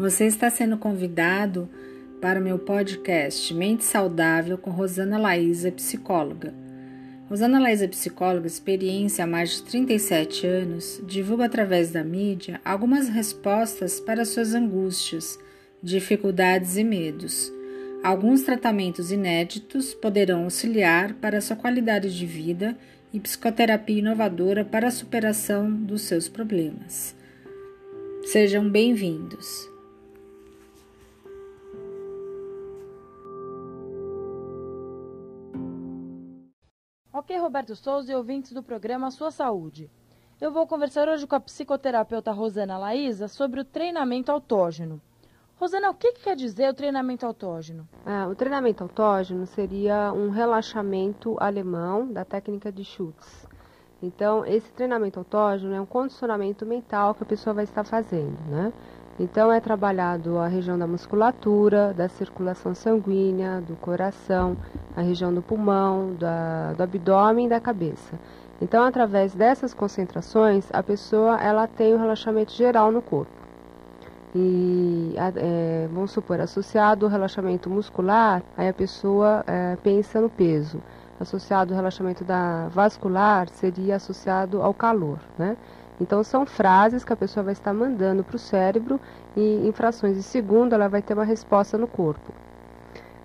Você 0.00 0.24
está 0.24 0.48
sendo 0.48 0.78
convidado 0.78 1.68
para 2.22 2.40
o 2.40 2.42
meu 2.42 2.58
podcast 2.58 3.52
Mente 3.52 3.84
Saudável 3.84 4.56
com 4.56 4.70
Rosana 4.70 5.18
Laísa, 5.18 5.70
psicóloga. 5.70 6.54
Rosana 7.28 7.60
Laísa, 7.60 7.86
psicóloga, 7.86 8.46
experiência 8.46 9.24
há 9.24 9.26
mais 9.26 9.50
de 9.50 9.62
37 9.64 10.46
anos, 10.46 11.02
divulga 11.06 11.44
através 11.44 11.90
da 11.90 12.02
mídia 12.02 12.62
algumas 12.64 13.10
respostas 13.10 14.00
para 14.00 14.24
suas 14.24 14.54
angústias, 14.54 15.38
dificuldades 15.82 16.78
e 16.78 16.82
medos. 16.82 17.52
Alguns 18.02 18.40
tratamentos 18.40 19.12
inéditos 19.12 19.92
poderão 19.92 20.44
auxiliar 20.44 21.12
para 21.12 21.42
sua 21.42 21.56
qualidade 21.56 22.18
de 22.18 22.24
vida 22.24 22.74
e 23.12 23.20
psicoterapia 23.20 23.98
inovadora 23.98 24.64
para 24.64 24.88
a 24.88 24.90
superação 24.90 25.70
dos 25.70 26.00
seus 26.00 26.26
problemas. 26.26 27.14
Sejam 28.24 28.66
bem-vindos. 28.66 29.68
Ok, 37.30 37.38
Roberto 37.38 37.76
Souza 37.76 38.10
e 38.10 38.14
ouvintes 38.16 38.50
do 38.50 38.60
programa 38.60 39.08
Sua 39.08 39.30
Saúde. 39.30 39.88
Eu 40.40 40.50
vou 40.50 40.66
conversar 40.66 41.08
hoje 41.08 41.28
com 41.28 41.36
a 41.36 41.38
psicoterapeuta 41.38 42.32
Rosana 42.32 42.76
Laísa 42.76 43.28
sobre 43.28 43.60
o 43.60 43.64
treinamento 43.64 44.32
autógeno. 44.32 45.00
Rosana, 45.54 45.90
o 45.90 45.94
que, 45.94 46.10
que 46.10 46.24
quer 46.24 46.34
dizer 46.34 46.68
o 46.68 46.74
treinamento 46.74 47.24
autógeno? 47.24 47.88
Ah, 48.04 48.26
o 48.26 48.34
treinamento 48.34 48.82
autógeno 48.82 49.46
seria 49.46 50.12
um 50.12 50.30
relaxamento 50.30 51.36
alemão 51.38 52.12
da 52.12 52.24
técnica 52.24 52.72
de 52.72 52.84
Schutz. 52.84 53.46
Então, 54.02 54.44
esse 54.44 54.72
treinamento 54.72 55.20
autógeno 55.20 55.72
é 55.72 55.80
um 55.80 55.86
condicionamento 55.86 56.66
mental 56.66 57.14
que 57.14 57.22
a 57.22 57.26
pessoa 57.26 57.54
vai 57.54 57.62
estar 57.62 57.84
fazendo, 57.84 58.40
né? 58.48 58.72
Então, 59.20 59.52
é 59.52 59.60
trabalhado 59.60 60.38
a 60.38 60.48
região 60.48 60.78
da 60.78 60.86
musculatura, 60.86 61.92
da 61.92 62.08
circulação 62.08 62.74
sanguínea, 62.74 63.60
do 63.60 63.76
coração, 63.76 64.56
a 64.96 65.02
região 65.02 65.30
do 65.32 65.42
pulmão, 65.42 66.14
da, 66.18 66.72
do 66.72 66.82
abdômen 66.82 67.44
e 67.44 67.48
da 67.50 67.60
cabeça. 67.60 68.18
Então, 68.62 68.82
através 68.82 69.34
dessas 69.34 69.74
concentrações, 69.74 70.70
a 70.72 70.82
pessoa 70.82 71.38
ela 71.38 71.66
tem 71.66 71.94
um 71.94 71.98
relaxamento 71.98 72.52
geral 72.52 72.90
no 72.90 73.02
corpo. 73.02 73.30
E 74.34 75.14
é, 75.36 75.86
vamos 75.92 76.12
supor, 76.12 76.40
associado 76.40 77.04
ao 77.04 77.12
relaxamento 77.12 77.68
muscular, 77.68 78.42
aí 78.56 78.70
a 78.70 78.72
pessoa 78.72 79.44
é, 79.46 79.76
pensa 79.82 80.18
no 80.18 80.30
peso. 80.30 80.80
Associado 81.20 81.74
ao 81.74 81.76
relaxamento 81.76 82.24
da 82.24 82.68
vascular, 82.68 83.50
seria 83.50 83.96
associado 83.96 84.62
ao 84.62 84.72
calor, 84.72 85.18
né? 85.38 85.58
Então, 86.00 86.24
são 86.24 86.46
frases 86.46 87.04
que 87.04 87.12
a 87.12 87.16
pessoa 87.16 87.44
vai 87.44 87.52
estar 87.52 87.74
mandando 87.74 88.24
para 88.24 88.36
o 88.36 88.38
cérebro 88.38 88.98
e 89.36 89.66
em 89.66 89.72
frações 89.72 90.16
de 90.16 90.22
segundo 90.22 90.72
ela 90.72 90.88
vai 90.88 91.02
ter 91.02 91.14
uma 91.14 91.24
resposta 91.24 91.76
no 91.76 91.86
corpo. 91.86 92.32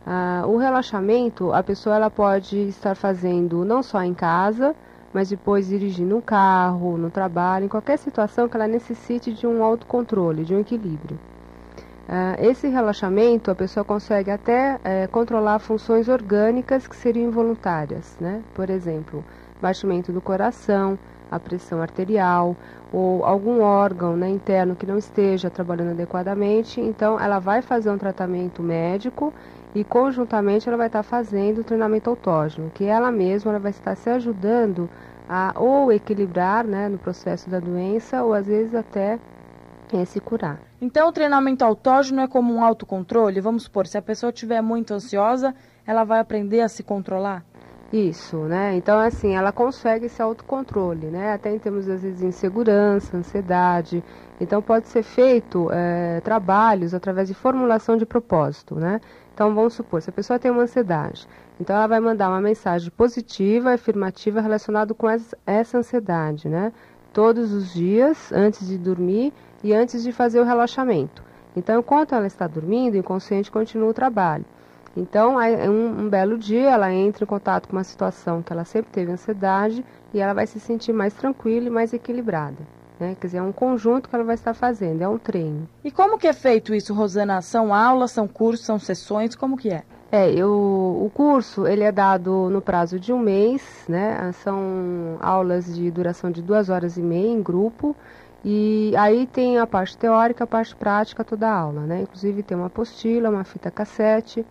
Ah, 0.05 0.43
o 0.45 0.57
relaxamento, 0.57 1.51
a 1.51 1.63
pessoa 1.63 1.95
ela 1.95 2.11
pode 2.11 2.57
estar 2.67 2.95
fazendo 2.95 3.65
não 3.65 3.81
só 3.81 4.03
em 4.03 4.13
casa, 4.13 4.75
mas 5.11 5.29
depois 5.29 5.67
dirigindo 5.67 6.17
um 6.17 6.21
carro, 6.21 6.97
no 6.97 7.09
trabalho, 7.09 7.65
em 7.65 7.69
qualquer 7.69 7.97
situação 7.97 8.49
que 8.49 8.57
ela 8.57 8.67
necessite 8.67 9.33
de 9.33 9.47
um 9.47 9.63
autocontrole, 9.63 10.43
de 10.43 10.53
um 10.53 10.59
equilíbrio. 10.59 11.17
Ah, 12.07 12.35
esse 12.37 12.67
relaxamento, 12.67 13.49
a 13.49 13.55
pessoa 13.55 13.83
consegue 13.83 14.29
até 14.29 14.79
eh, 14.83 15.07
controlar 15.07 15.57
funções 15.57 16.07
orgânicas 16.07 16.87
que 16.87 16.95
seriam 16.95 17.29
involuntárias, 17.29 18.15
né? 18.19 18.43
Por 18.53 18.69
exemplo, 18.69 19.25
batimento 19.59 20.11
do 20.11 20.21
coração, 20.21 20.99
a 21.31 21.39
pressão 21.39 21.81
arterial 21.81 22.55
ou 22.91 23.25
algum 23.25 23.61
órgão 23.61 24.15
né, 24.15 24.29
interno 24.29 24.75
que 24.75 24.85
não 24.85 24.97
esteja 24.97 25.49
trabalhando 25.49 25.91
adequadamente, 25.91 26.79
então 26.79 27.19
ela 27.19 27.39
vai 27.39 27.61
fazer 27.61 27.89
um 27.89 27.97
tratamento 27.97 28.63
médico 28.63 29.33
e 29.73 29.83
conjuntamente 29.83 30.67
ela 30.67 30.77
vai 30.77 30.87
estar 30.87 31.03
fazendo 31.03 31.59
o 31.59 31.63
treinamento 31.63 32.09
autógeno, 32.09 32.71
que 32.73 32.85
ela 32.85 33.11
mesma 33.11 33.51
ela 33.51 33.59
vai 33.59 33.71
estar 33.71 33.95
se 33.95 34.09
ajudando 34.09 34.89
a 35.27 35.53
ou 35.55 35.91
equilibrar 35.91 36.65
né, 36.65 36.87
no 36.87 36.97
processo 36.97 37.49
da 37.49 37.59
doença 37.59 38.23
ou 38.23 38.33
às 38.33 38.47
vezes 38.47 38.73
até 38.73 39.19
é, 39.93 40.05
se 40.05 40.19
curar. 40.19 40.59
Então 40.81 41.09
o 41.09 41.11
treinamento 41.11 41.65
autógeno 41.65 42.21
é 42.21 42.27
como 42.27 42.53
um 42.53 42.63
autocontrole? 42.63 43.41
Vamos 43.41 43.63
supor, 43.63 43.87
se 43.87 43.97
a 43.97 44.01
pessoa 44.01 44.29
estiver 44.29 44.61
muito 44.61 44.93
ansiosa, 44.93 45.53
ela 45.85 46.03
vai 46.03 46.19
aprender 46.19 46.61
a 46.61 46.69
se 46.69 46.83
controlar? 46.83 47.43
Isso, 47.97 48.35
né? 48.39 48.75
Então, 48.75 48.99
assim, 48.99 49.35
ela 49.35 49.53
consegue 49.53 50.07
esse 50.07 50.21
autocontrole, 50.21 51.07
né? 51.07 51.31
Até 51.31 51.55
em 51.55 51.57
termos, 51.57 51.87
às 51.87 52.01
vezes, 52.01 52.19
de 52.19 52.25
insegurança, 52.25 53.15
ansiedade. 53.15 54.03
Então, 54.37 54.61
pode 54.61 54.89
ser 54.89 55.01
feito 55.01 55.69
é, 55.71 56.19
trabalhos 56.19 56.93
através 56.93 57.29
de 57.29 57.33
formulação 57.33 57.95
de 57.95 58.05
propósito, 58.05 58.75
né? 58.75 58.99
Então, 59.33 59.55
vamos 59.55 59.75
supor, 59.75 60.01
se 60.01 60.09
a 60.09 60.13
pessoa 60.13 60.37
tem 60.37 60.51
uma 60.51 60.63
ansiedade, 60.63 61.25
então 61.57 61.73
ela 61.73 61.87
vai 61.87 62.01
mandar 62.01 62.27
uma 62.27 62.41
mensagem 62.41 62.91
positiva, 62.91 63.71
afirmativa 63.73 64.41
relacionada 64.41 64.93
com 64.93 65.07
essa 65.09 65.77
ansiedade, 65.77 66.49
né? 66.49 66.73
Todos 67.13 67.53
os 67.53 67.73
dias, 67.73 68.29
antes 68.33 68.67
de 68.67 68.77
dormir 68.77 69.31
e 69.63 69.73
antes 69.73 70.03
de 70.03 70.11
fazer 70.11 70.41
o 70.41 70.43
relaxamento. 70.43 71.23
Então, 71.55 71.79
enquanto 71.79 72.13
ela 72.13 72.27
está 72.27 72.45
dormindo, 72.45 72.95
o 72.95 72.97
inconsciente 72.97 73.49
continua 73.49 73.89
o 73.89 73.93
trabalho. 73.93 74.43
Então, 74.95 75.37
um, 75.37 76.05
um, 76.05 76.09
belo 76.09 76.37
dia, 76.37 76.71
ela 76.71 76.91
entra 76.93 77.25
em 77.25 77.27
contato 77.27 77.67
com 77.67 77.75
uma 77.75 77.83
situação 77.83 78.41
que 78.41 78.53
ela 78.53 78.63
sempre 78.63 78.91
teve 78.91 79.11
ansiedade 79.11 79.83
e 80.13 80.19
ela 80.19 80.33
vai 80.33 80.47
se 80.47 80.59
sentir 80.59 80.93
mais 80.93 81.13
tranquila 81.13 81.67
e 81.67 81.69
mais 81.69 81.93
equilibrada. 81.93 82.57
Né? 82.97 83.15
Quer 83.19 83.27
dizer, 83.27 83.37
é 83.39 83.41
um 83.41 83.51
conjunto 83.51 84.07
que 84.07 84.15
ela 84.15 84.23
vai 84.23 84.35
estar 84.35 84.53
fazendo, 84.53 85.01
é 85.01 85.07
um 85.07 85.17
treino. 85.17 85.67
E 85.83 85.91
como 85.91 86.17
que 86.17 86.27
é 86.27 86.33
feito 86.33 86.73
isso, 86.73 86.93
Rosana? 86.93 87.41
São 87.41 87.73
aulas, 87.73 88.11
são 88.11 88.25
cursos, 88.27 88.65
são 88.65 88.79
sessões, 88.79 89.35
como 89.35 89.57
que 89.57 89.69
é? 89.69 89.83
É, 90.11 90.31
eu, 90.31 90.49
o 90.49 91.11
curso 91.13 91.67
ele 91.67 91.83
é 91.83 91.91
dado 91.91 92.49
no 92.49 92.61
prazo 92.61 92.97
de 92.97 93.11
um 93.11 93.19
mês, 93.19 93.83
né? 93.89 94.31
São 94.43 95.17
aulas 95.19 95.75
de 95.75 95.91
duração 95.91 96.31
de 96.31 96.41
duas 96.41 96.69
horas 96.69 96.95
e 96.95 97.01
meia 97.01 97.27
em 97.27 97.41
grupo. 97.41 97.93
E 98.47 98.93
aí 98.95 99.25
tem 99.25 99.57
a 99.57 99.65
parte 99.65 99.97
teórica, 99.97 100.43
a 100.43 100.47
parte 100.47 100.75
prática, 100.75 101.23
toda 101.23 101.49
a 101.49 101.59
aula, 101.59 101.81
né? 101.81 102.03
Inclusive 102.03 102.43
tem 102.43 102.55
uma 102.55 102.67
apostila, 102.67 103.29
uma 103.29 103.43
fita 103.43 103.71
cassete 103.71 104.45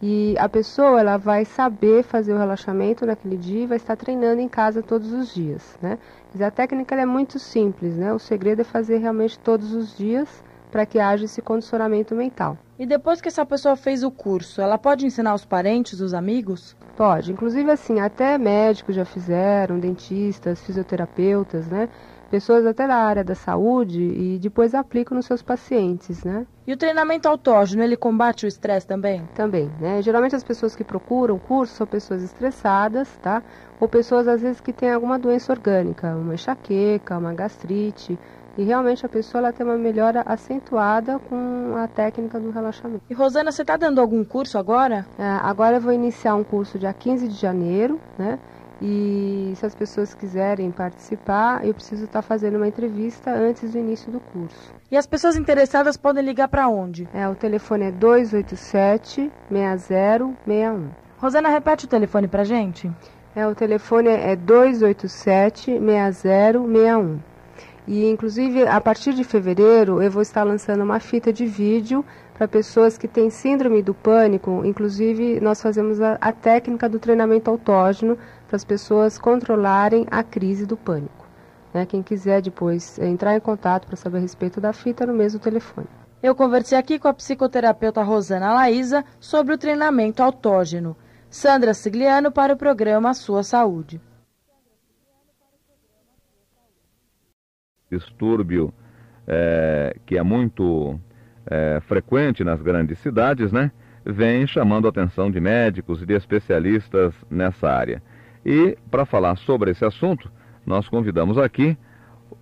e 0.00 0.34
a 0.38 0.48
pessoa 0.48 1.00
ela 1.00 1.16
vai 1.16 1.44
saber 1.44 2.04
fazer 2.04 2.32
o 2.32 2.38
relaxamento 2.38 3.04
naquele 3.04 3.36
dia 3.36 3.64
e 3.64 3.66
vai 3.66 3.76
estar 3.76 3.96
treinando 3.96 4.40
em 4.40 4.48
casa 4.48 4.82
todos 4.82 5.12
os 5.12 5.34
dias, 5.34 5.76
né? 5.82 5.98
Mas 6.32 6.40
a 6.40 6.50
técnica 6.50 6.94
é 6.94 7.06
muito 7.06 7.38
simples, 7.38 7.96
né? 7.96 8.12
O 8.12 8.18
segredo 8.18 8.60
é 8.60 8.64
fazer 8.64 8.98
realmente 8.98 9.38
todos 9.38 9.72
os 9.72 9.96
dias 9.96 10.28
para 10.70 10.86
que 10.86 11.00
haja 11.00 11.24
esse 11.24 11.42
condicionamento 11.42 12.14
mental. 12.14 12.56
E 12.78 12.86
depois 12.86 13.20
que 13.20 13.28
essa 13.28 13.44
pessoa 13.44 13.74
fez 13.74 14.04
o 14.04 14.10
curso, 14.10 14.60
ela 14.60 14.78
pode 14.78 15.04
ensinar 15.04 15.34
os 15.34 15.44
parentes, 15.44 16.00
os 16.00 16.14
amigos? 16.14 16.76
Pode, 16.96 17.32
inclusive 17.32 17.68
assim, 17.70 17.98
até 17.98 18.38
médicos 18.38 18.94
já 18.94 19.04
fizeram, 19.04 19.80
dentistas, 19.80 20.60
fisioterapeutas, 20.60 21.66
né? 21.66 21.88
Pessoas 22.30 22.66
até 22.66 22.86
da 22.86 22.96
área 22.96 23.24
da 23.24 23.34
saúde 23.34 24.00
e 24.00 24.38
depois 24.38 24.74
aplicam 24.74 25.16
nos 25.16 25.26
seus 25.26 25.42
pacientes, 25.42 26.24
né? 26.24 26.46
E 26.66 26.72
o 26.72 26.76
treinamento 26.76 27.28
autógeno, 27.28 27.82
ele 27.82 27.96
combate 27.96 28.44
o 28.44 28.48
estresse 28.48 28.86
também? 28.86 29.22
Também, 29.34 29.70
né? 29.80 30.02
Geralmente 30.02 30.36
as 30.36 30.44
pessoas 30.44 30.76
que 30.76 30.84
procuram 30.84 31.36
o 31.36 31.40
curso 31.40 31.74
são 31.74 31.86
pessoas 31.86 32.22
estressadas, 32.22 33.08
tá? 33.22 33.42
Ou 33.80 33.88
pessoas 33.88 34.28
às 34.28 34.42
vezes 34.42 34.60
que 34.60 34.72
têm 34.72 34.92
alguma 34.92 35.18
doença 35.18 35.52
orgânica, 35.52 36.14
uma 36.14 36.34
enxaqueca, 36.34 37.16
uma 37.16 37.32
gastrite, 37.32 38.18
e 38.58 38.64
realmente 38.64 39.06
a 39.06 39.08
pessoa 39.08 39.40
ela 39.40 39.52
tem 39.52 39.64
uma 39.64 39.76
melhora 39.76 40.22
acentuada 40.26 41.20
com 41.20 41.76
a 41.76 41.86
técnica 41.86 42.40
do 42.40 42.50
relaxamento. 42.50 43.04
E 43.08 43.14
Rosana, 43.14 43.52
você 43.52 43.62
está 43.62 43.76
dando 43.76 44.00
algum 44.00 44.24
curso 44.24 44.58
agora? 44.58 45.06
É, 45.16 45.24
agora 45.42 45.76
eu 45.76 45.80
vou 45.80 45.92
iniciar 45.92 46.34
um 46.34 46.42
curso 46.42 46.76
dia 46.76 46.92
15 46.92 47.28
de 47.28 47.36
janeiro, 47.36 48.00
né? 48.18 48.36
E 48.80 49.52
se 49.56 49.66
as 49.66 49.74
pessoas 49.74 50.14
quiserem 50.14 50.70
participar, 50.70 51.66
eu 51.66 51.74
preciso 51.74 52.04
estar 52.04 52.22
fazendo 52.22 52.56
uma 52.56 52.68
entrevista 52.68 53.30
antes 53.30 53.72
do 53.72 53.78
início 53.78 54.10
do 54.12 54.20
curso. 54.20 54.72
E 54.90 54.96
as 54.96 55.06
pessoas 55.06 55.36
interessadas 55.36 55.96
podem 55.96 56.24
ligar 56.24 56.48
para 56.48 56.68
onde? 56.68 57.08
É, 57.12 57.28
o 57.28 57.34
telefone 57.34 57.86
é 57.86 57.90
287 57.90 59.30
6061. 59.50 60.90
Rosana, 61.18 61.48
repete 61.48 61.86
o 61.86 61.88
telefone 61.88 62.28
para 62.28 62.44
gente. 62.44 62.90
É, 63.34 63.46
o 63.46 63.54
telefone 63.54 64.08
é 64.08 64.36
287 64.36 65.78
6061. 65.78 67.18
E 67.88 68.08
inclusive 68.10 68.66
a 68.66 68.80
partir 68.80 69.14
de 69.14 69.24
fevereiro 69.24 70.02
eu 70.02 70.10
vou 70.10 70.20
estar 70.20 70.44
lançando 70.44 70.84
uma 70.84 71.00
fita 71.00 71.32
de 71.32 71.46
vídeo 71.46 72.04
para 72.34 72.46
pessoas 72.46 72.98
que 72.98 73.08
têm 73.08 73.30
síndrome 73.30 73.82
do 73.82 73.94
pânico. 73.94 74.62
Inclusive 74.64 75.40
nós 75.40 75.60
fazemos 75.60 76.00
a, 76.00 76.18
a 76.20 76.30
técnica 76.30 76.88
do 76.88 76.98
treinamento 76.98 77.50
autógeno 77.50 78.18
para 78.48 78.56
as 78.56 78.64
pessoas 78.64 79.18
controlarem 79.18 80.06
a 80.10 80.22
crise 80.22 80.66
do 80.66 80.76
pânico. 80.76 81.28
Né? 81.72 81.84
Quem 81.84 82.02
quiser 82.02 82.40
depois 82.40 82.98
entrar 82.98 83.36
em 83.36 83.40
contato 83.40 83.86
para 83.86 83.94
saber 83.94 84.18
a 84.18 84.20
respeito 84.22 84.60
da 84.60 84.72
fita 84.72 85.06
no 85.06 85.12
mesmo 85.12 85.38
telefone. 85.38 85.86
Eu 86.22 86.34
conversei 86.34 86.76
aqui 86.76 86.98
com 86.98 87.06
a 87.06 87.14
psicoterapeuta 87.14 88.02
Rosana 88.02 88.52
Laísa 88.52 89.04
sobre 89.20 89.54
o 89.54 89.58
treinamento 89.58 90.22
autógeno. 90.22 90.96
Sandra 91.30 91.74
Sigliano 91.74 92.32
para 92.32 92.54
o 92.54 92.56
programa 92.56 93.12
Sua 93.12 93.42
Saúde. 93.42 94.00
Distúrbio 97.90 98.72
é, 99.26 99.94
que 100.06 100.16
é 100.16 100.22
muito 100.22 100.98
é, 101.46 101.80
frequente 101.86 102.42
nas 102.42 102.62
grandes 102.62 102.98
cidades, 102.98 103.52
né? 103.52 103.70
Vem 104.04 104.46
chamando 104.46 104.86
a 104.86 104.90
atenção 104.90 105.30
de 105.30 105.38
médicos 105.38 106.00
e 106.00 106.06
de 106.06 106.14
especialistas 106.14 107.14
nessa 107.30 107.68
área. 107.68 108.02
E 108.50 108.78
para 108.90 109.04
falar 109.04 109.36
sobre 109.36 109.72
esse 109.72 109.84
assunto, 109.84 110.32
nós 110.64 110.88
convidamos 110.88 111.36
aqui 111.36 111.76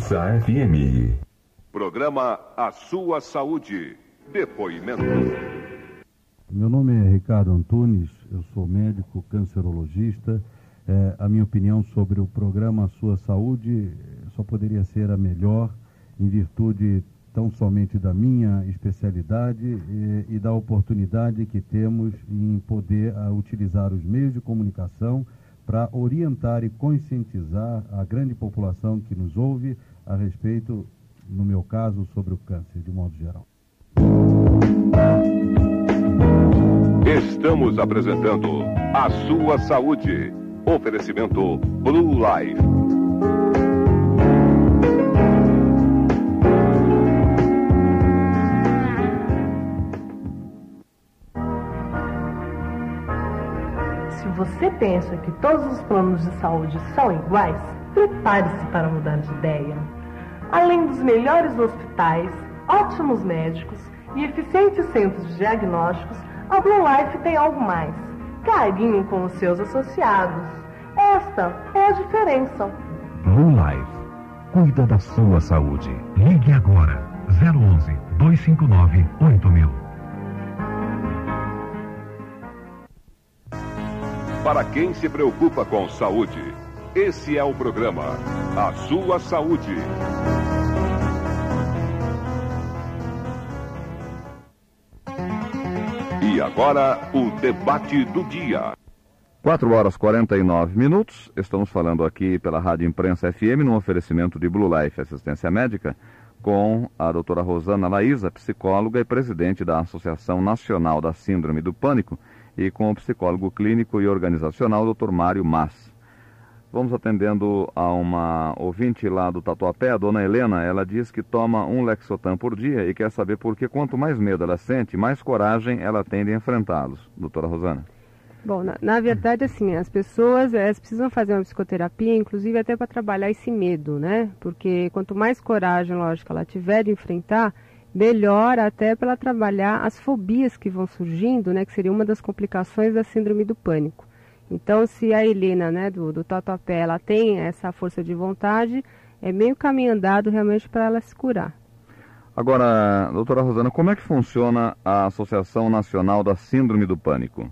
Imprensa 0.08 0.40
FM. 0.40 1.20
Programa 1.70 2.40
A 2.56 2.72
Sua 2.72 3.20
Saúde. 3.20 3.94
Depoimento. 4.32 5.02
Meu 6.50 6.70
nome 6.70 6.94
é 6.94 7.10
Ricardo 7.10 7.52
Antunes, 7.52 8.08
eu 8.32 8.42
sou 8.54 8.66
médico 8.66 9.22
cancerologista 9.28 10.42
É, 10.88 11.14
a 11.18 11.28
minha 11.28 11.44
opinião 11.44 11.82
sobre 11.82 12.18
o 12.18 12.26
programa 12.26 12.88
Sua 12.98 13.18
Saúde 13.18 13.92
só 14.34 14.42
poderia 14.42 14.82
ser 14.82 15.10
a 15.10 15.16
melhor 15.18 15.70
em 16.18 16.26
virtude 16.26 17.04
tão 17.34 17.50
somente 17.50 17.98
da 17.98 18.14
minha 18.14 18.64
especialidade 18.66 19.66
e, 19.66 20.24
e 20.30 20.38
da 20.38 20.54
oportunidade 20.54 21.44
que 21.44 21.60
temos 21.60 22.14
em 22.30 22.58
poder 22.66 23.14
a, 23.14 23.30
utilizar 23.30 23.92
os 23.92 24.02
meios 24.02 24.32
de 24.32 24.40
comunicação 24.40 25.26
para 25.66 25.86
orientar 25.92 26.64
e 26.64 26.70
conscientizar 26.70 27.84
a 27.92 28.02
grande 28.02 28.34
população 28.34 28.98
que 29.00 29.14
nos 29.14 29.36
ouve 29.36 29.76
a 30.08 30.16
respeito, 30.16 30.86
no 31.28 31.44
meu 31.44 31.62
caso, 31.62 32.06
sobre 32.14 32.32
o 32.32 32.38
câncer, 32.38 32.80
de 32.80 32.90
modo 32.90 33.14
geral. 33.16 33.46
Estamos 37.06 37.78
apresentando 37.78 38.62
A 38.94 39.10
Sua 39.26 39.58
Saúde. 39.58 40.32
Oferecimento 40.64 41.58
Blue 41.58 42.14
Life. 42.14 42.60
Se 54.10 54.28
você 54.28 54.70
pensa 54.78 55.16
que 55.18 55.30
todos 55.32 55.66
os 55.72 55.80
planos 55.82 56.22
de 56.22 56.30
saúde 56.40 56.78
são 56.94 57.12
iguais, 57.12 57.77
prepare-se 57.94 58.66
para 58.66 58.88
mudar 58.88 59.18
de 59.18 59.30
ideia. 59.34 59.76
Além 60.50 60.86
dos 60.86 60.98
melhores 60.98 61.58
hospitais, 61.58 62.30
ótimos 62.68 63.22
médicos 63.24 63.78
e 64.14 64.24
eficientes 64.24 64.86
centros 64.86 65.26
de 65.28 65.36
diagnósticos, 65.36 66.18
a 66.50 66.60
Blue 66.60 66.78
Life 66.78 67.18
tem 67.18 67.36
algo 67.36 67.60
mais: 67.60 67.94
carinho 68.44 69.04
com 69.04 69.24
os 69.24 69.32
seus 69.32 69.60
associados. 69.60 70.42
Esta 70.96 71.54
é 71.74 71.86
a 71.86 71.92
diferença. 71.92 72.70
Blue 73.24 73.50
Life. 73.50 73.98
Cuida 74.52 74.86
da 74.86 74.98
sua 74.98 75.40
saúde. 75.40 75.94
Ligue 76.16 76.52
agora. 76.52 77.06
011 77.28 77.92
259 78.16 79.06
8000. 79.20 79.70
Para 84.42 84.64
quem 84.64 84.94
se 84.94 85.08
preocupa 85.10 85.64
com 85.64 85.88
saúde, 85.90 86.54
esse 86.94 87.36
é 87.36 87.44
o 87.44 87.54
programa 87.54 88.16
A 88.56 88.72
Sua 88.72 89.18
Saúde. 89.18 89.74
E 96.22 96.40
agora, 96.40 97.10
o 97.12 97.30
debate 97.40 98.04
do 98.06 98.24
dia. 98.24 98.72
4 99.42 99.72
horas 99.72 99.96
49 99.96 100.78
minutos. 100.78 101.30
Estamos 101.36 101.70
falando 101.70 102.04
aqui 102.04 102.38
pela 102.38 102.58
Rádio 102.58 102.86
Imprensa 102.86 103.32
FM, 103.32 103.64
num 103.64 103.76
oferecimento 103.76 104.38
de 104.38 104.48
Blue 104.48 104.68
Life 104.68 105.00
Assistência 105.00 105.50
Médica, 105.50 105.96
com 106.42 106.88
a 106.98 107.12
doutora 107.12 107.42
Rosana 107.42 107.88
Laísa, 107.88 108.30
psicóloga 108.30 109.00
e 109.00 109.04
presidente 109.04 109.64
da 109.64 109.80
Associação 109.80 110.40
Nacional 110.40 111.00
da 111.00 111.12
Síndrome 111.12 111.60
do 111.60 111.72
Pânico, 111.72 112.18
e 112.56 112.70
com 112.70 112.90
o 112.90 112.94
psicólogo 112.94 113.50
clínico 113.50 114.00
e 114.00 114.08
organizacional, 114.08 114.84
doutor 114.84 115.12
Mário 115.12 115.44
Mas. 115.44 115.87
Vamos 116.70 116.92
atendendo 116.92 117.70
a 117.74 117.90
uma 117.92 118.54
ouvinte 118.58 119.08
lá 119.08 119.30
do 119.30 119.40
Tatuapé, 119.40 119.90
a 119.90 119.96
dona 119.96 120.22
Helena. 120.22 120.62
Ela 120.62 120.84
diz 120.84 121.10
que 121.10 121.22
toma 121.22 121.64
um 121.64 121.82
Lexotan 121.82 122.36
por 122.36 122.54
dia 122.54 122.86
e 122.86 122.92
quer 122.92 123.10
saber 123.10 123.38
por 123.38 123.56
que 123.56 123.66
quanto 123.66 123.96
mais 123.96 124.18
medo 124.18 124.44
ela 124.44 124.58
sente, 124.58 124.94
mais 124.94 125.22
coragem 125.22 125.80
ela 125.80 126.04
tem 126.04 126.26
de 126.26 126.34
enfrentá-los. 126.34 127.00
Doutora 127.16 127.46
Rosana. 127.46 127.86
Bom, 128.44 128.62
na, 128.62 128.76
na, 128.82 129.00
verdade, 129.00 129.44
assim, 129.44 129.76
as 129.76 129.88
pessoas 129.88 130.52
elas 130.52 130.78
precisam 130.78 131.08
fazer 131.08 131.32
uma 131.34 131.42
psicoterapia, 131.42 132.14
inclusive 132.14 132.58
até 132.58 132.76
para 132.76 132.86
trabalhar 132.86 133.30
esse 133.30 133.50
medo, 133.50 133.98
né? 133.98 134.30
Porque 134.38 134.90
quanto 134.90 135.14
mais 135.14 135.40
coragem, 135.40 135.96
lógico, 135.96 136.32
ela 136.32 136.44
tiver 136.44 136.84
de 136.84 136.90
enfrentar, 136.90 137.52
melhor 137.94 138.58
até 138.58 138.94
para 138.94 139.16
trabalhar 139.16 139.84
as 139.84 139.98
fobias 139.98 140.56
que 140.56 140.68
vão 140.68 140.86
surgindo, 140.86 141.52
né? 141.52 141.64
Que 141.64 141.72
seria 141.72 141.90
uma 141.90 142.04
das 142.04 142.20
complicações 142.20 142.94
da 142.94 143.02
síndrome 143.02 143.44
do 143.44 143.54
pânico. 143.54 144.07
Então, 144.50 144.86
se 144.86 145.12
a 145.12 145.24
Helena, 145.26 145.70
né, 145.70 145.90
do, 145.90 146.12
do 146.12 146.24
Tatuapé, 146.24 146.80
ela 146.80 146.98
tem 146.98 147.38
essa 147.38 147.70
força 147.70 148.02
de 148.02 148.14
vontade, 148.14 148.82
é 149.20 149.32
meio 149.32 149.54
caminho 149.54 149.92
andado 149.92 150.30
realmente 150.30 150.68
para 150.68 150.86
ela 150.86 151.00
se 151.00 151.14
curar. 151.14 151.54
Agora, 152.34 153.10
doutora 153.12 153.42
Rosana, 153.42 153.70
como 153.70 153.90
é 153.90 153.96
que 153.96 154.02
funciona 154.02 154.76
a 154.84 155.06
Associação 155.06 155.68
Nacional 155.68 156.22
da 156.22 156.36
Síndrome 156.36 156.86
do 156.86 156.96
Pânico? 156.96 157.50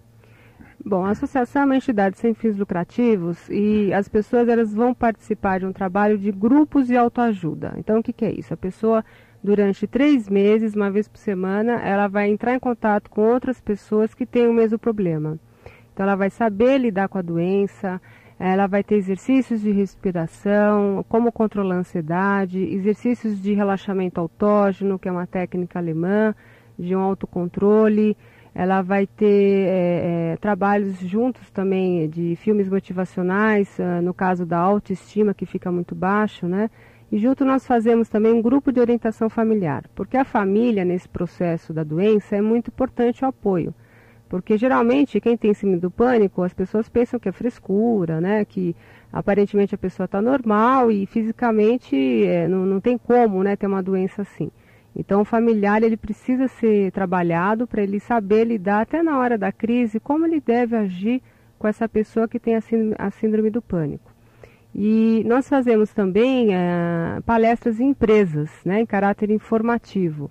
Bom, 0.85 1.05
a 1.05 1.11
associação 1.11 1.63
é 1.63 1.65
uma 1.65 1.77
entidade 1.77 2.17
sem 2.17 2.33
fins 2.33 2.57
lucrativos 2.57 3.49
e 3.49 3.93
as 3.93 4.09
pessoas 4.09 4.49
elas 4.49 4.73
vão 4.73 4.95
participar 4.95 5.59
de 5.59 5.67
um 5.67 5.73
trabalho 5.73 6.17
de 6.17 6.31
grupos 6.31 6.87
de 6.87 6.97
autoajuda. 6.97 7.75
Então, 7.77 7.99
o 7.99 8.03
que, 8.03 8.13
que 8.13 8.25
é 8.25 8.31
isso? 8.31 8.55
A 8.55 8.57
pessoa, 8.57 9.05
durante 9.43 9.89
três 9.89 10.29
meses, 10.29 10.77
uma 10.77 10.89
vez 10.89 11.09
por 11.09 11.19
semana, 11.19 11.73
ela 11.81 12.07
vai 12.07 12.31
entrar 12.31 12.55
em 12.55 12.61
contato 12.61 13.11
com 13.11 13.23
outras 13.23 13.61
pessoas 13.61 14.15
que 14.15 14.25
têm 14.25 14.47
o 14.47 14.55
mesmo 14.55 14.79
problema. 14.79 15.37
Então, 15.97 16.05
ela 16.05 16.15
vai 16.15 16.29
saber 16.29 16.77
lidar 16.77 17.09
com 17.09 17.17
a 17.17 17.23
doença, 17.23 17.99
ela 18.39 18.67
vai 18.67 18.85
ter 18.85 18.97
exercícios 18.97 19.63
de 19.63 19.71
respiração, 19.71 21.03
como 21.09 21.33
controlar 21.33 21.77
a 21.77 21.79
ansiedade, 21.79 22.59
exercícios 22.59 23.41
de 23.41 23.55
relaxamento 23.55 24.21
autógeno, 24.21 24.99
que 24.99 25.09
é 25.09 25.11
uma 25.11 25.27
técnica 25.27 25.79
alemã, 25.79 26.35
de 26.79 26.95
um 26.95 27.01
autocontrole. 27.01 28.15
Ela 28.55 28.83
vai 28.83 29.07
ter 29.07 29.25
é, 29.69 30.33
é, 30.33 30.37
trabalhos 30.37 30.99
juntos 30.99 31.51
também 31.51 32.11
de 32.11 32.37
filmes 32.37 32.69
motivacionais, 32.69 33.79
uh, 33.79 34.03
no 34.03 34.13
caso 34.13 34.45
da 34.45 34.59
autoestima, 34.59 35.33
que 35.33 35.47
fica 35.47 35.73
muito 35.73 35.95
baixo, 35.95 36.47
né? 36.47 36.69
E 37.11 37.17
junto 37.17 37.43
nós 37.43 37.67
fazemos 37.67 38.11
também 38.11 38.35
um 38.35 38.43
grupo 38.43 38.71
de 38.71 38.81
orientação 38.81 39.31
familiar, 39.31 39.85
porque 39.95 40.19
a 40.19 40.27
família, 40.27 40.85
nesse 40.85 41.09
processo 41.09 41.73
da 41.73 41.83
doença, 41.83 42.37
é 42.37 42.43
muito 42.43 42.69
importante 42.69 43.25
o 43.25 43.29
apoio. 43.29 43.75
Porque 44.29 44.59
geralmente 44.59 45.21
quem 45.21 45.37
tem 45.37 45.55
síndrome 45.55 45.81
do 45.81 45.91
pânico, 45.91 46.43
as 46.43 46.53
pessoas 46.53 46.89
pensam 46.89 47.19
que 47.19 47.29
é 47.29 47.33
frescura, 47.33 48.21
né? 48.21 48.45
Que 48.45 48.75
aparentemente 49.13 49.75
a 49.75 49.79
pessoa 49.79 50.05
está 50.05 50.21
normal 50.21 50.91
e 50.91 51.07
fisicamente 51.07 51.97
é, 52.25 52.49
não, 52.49 52.67
não 52.67 52.81
tem 52.81 52.99
como 52.99 53.43
né, 53.43 53.55
ter 53.55 53.67
uma 53.67 53.83
doença 53.83 54.23
assim. 54.23 54.51
Então 54.95 55.21
o 55.21 55.25
familiar 55.25 55.83
ele 55.83 55.97
precisa 55.97 56.49
ser 56.49 56.91
trabalhado 56.91 57.67
para 57.67 57.83
ele 57.83 58.01
saber 58.01 58.45
lidar 58.45 58.81
até 58.81 59.03
na 59.03 59.19
hora 59.19 59.39
da 59.39 59.53
crise, 59.53 60.01
como 60.01 60.27
ele 60.27 60.41
deve 60.41 60.75
agir 60.75 61.23
com 61.59 61.69
essa 61.69 61.89
pessoa 61.89 62.27
que 62.27 62.41
tem 62.41 62.57
a 62.57 62.61
síndrome, 62.61 62.95
a 62.99 63.11
síndrome 63.11 63.51
do 63.51 63.63
pânico. 63.63 64.11
E 64.75 65.23
nós 65.27 65.49
fazemos 65.49 65.93
também 65.93 66.55
é, 66.55 67.21
palestras 67.25 67.79
em 67.79 67.91
empresas, 67.91 68.51
né, 68.65 68.81
em 68.81 68.87
caráter 68.87 69.31
informativo 69.31 70.31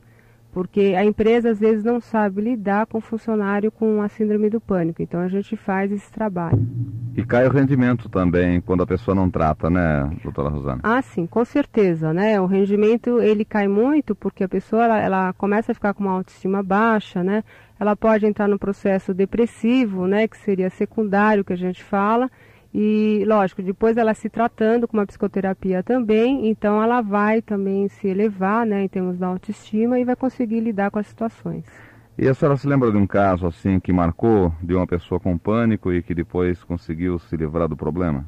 porque 0.56 0.96
a 0.98 1.04
empresa 1.04 1.50
às 1.50 1.60
vezes 1.60 1.84
não 1.84 2.00
sabe 2.00 2.40
lidar 2.40 2.86
com 2.86 3.00
o 3.00 3.02
funcionário 3.02 3.70
com 3.70 4.02
a 4.02 4.08
síndrome 4.08 4.50
do 4.50 4.62
pânico. 4.62 5.02
Então 5.02 5.20
a 5.20 5.28
gente 5.28 5.58
faz 5.58 5.92
esse 5.92 6.10
trabalho. 6.10 6.66
E 7.14 7.26
cai 7.26 7.46
o 7.46 7.52
rendimento 7.52 8.08
também 8.08 8.62
quando 8.62 8.82
a 8.82 8.88
pessoa 8.88 9.14
não 9.14 9.30
trata, 9.30 9.70
né, 9.70 10.10
doutora 10.24 10.48
Rosana? 10.48 10.80
Ah, 10.82 11.02
sim, 11.02 11.28
com 11.28 11.44
certeza, 11.44 12.14
né? 12.14 12.40
O 12.40 12.46
rendimento 12.46 13.20
ele 13.20 13.44
cai 13.44 13.68
muito 13.68 14.16
porque 14.16 14.46
a 14.46 14.48
pessoa 14.48 14.86
ela, 14.86 14.98
ela 14.98 15.34
começa 15.34 15.74
a 15.74 15.76
ficar 15.76 15.94
com 15.94 16.06
uma 16.06 16.14
autoestima 16.14 16.64
baixa, 16.64 17.22
né? 17.22 17.44
Ela 17.78 17.94
pode 17.94 18.26
entrar 18.26 18.48
no 18.48 18.58
processo 18.58 19.14
depressivo, 19.14 20.08
né, 20.08 20.26
que 20.26 20.38
seria 20.38 20.70
secundário 20.70 21.44
que 21.44 21.52
a 21.52 21.58
gente 21.58 21.84
fala 21.84 22.32
e, 22.78 23.24
lógico, 23.26 23.64
depois 23.64 23.96
ela 23.96 24.14
se 24.14 24.30
tratando 24.30 24.86
com 24.86 24.98
uma 24.98 25.06
psicoterapia 25.06 25.82
também, 25.82 26.50
então 26.50 26.84
ela 26.84 27.00
vai 27.00 27.42
também 27.42 27.88
se 27.88 28.06
elevar, 28.06 28.66
né, 28.66 28.84
em 28.84 28.88
termos 28.90 29.18
da 29.18 29.28
autoestima 29.28 29.98
e 29.98 30.04
vai 30.04 30.14
conseguir 30.14 30.60
lidar 30.60 30.92
com 30.92 31.00
as 31.00 31.08
situações. 31.08 31.64
E 32.18 32.28
a 32.28 32.34
senhora 32.34 32.58
se 32.58 32.68
lembra 32.68 32.92
de 32.92 32.98
um 32.98 33.08
caso 33.08 33.48
assim 33.48 33.80
que 33.80 33.94
marcou 33.94 34.54
de 34.62 34.76
uma 34.76 34.86
pessoa 34.86 35.22
com 35.22 35.38
pânico 35.38 35.94
e 35.94 36.04
que 36.04 36.14
depois 36.14 36.66
conseguiu 36.66 37.18
se 37.18 37.38
livrar 37.38 37.70
do 37.70 37.78
problema? 37.78 38.26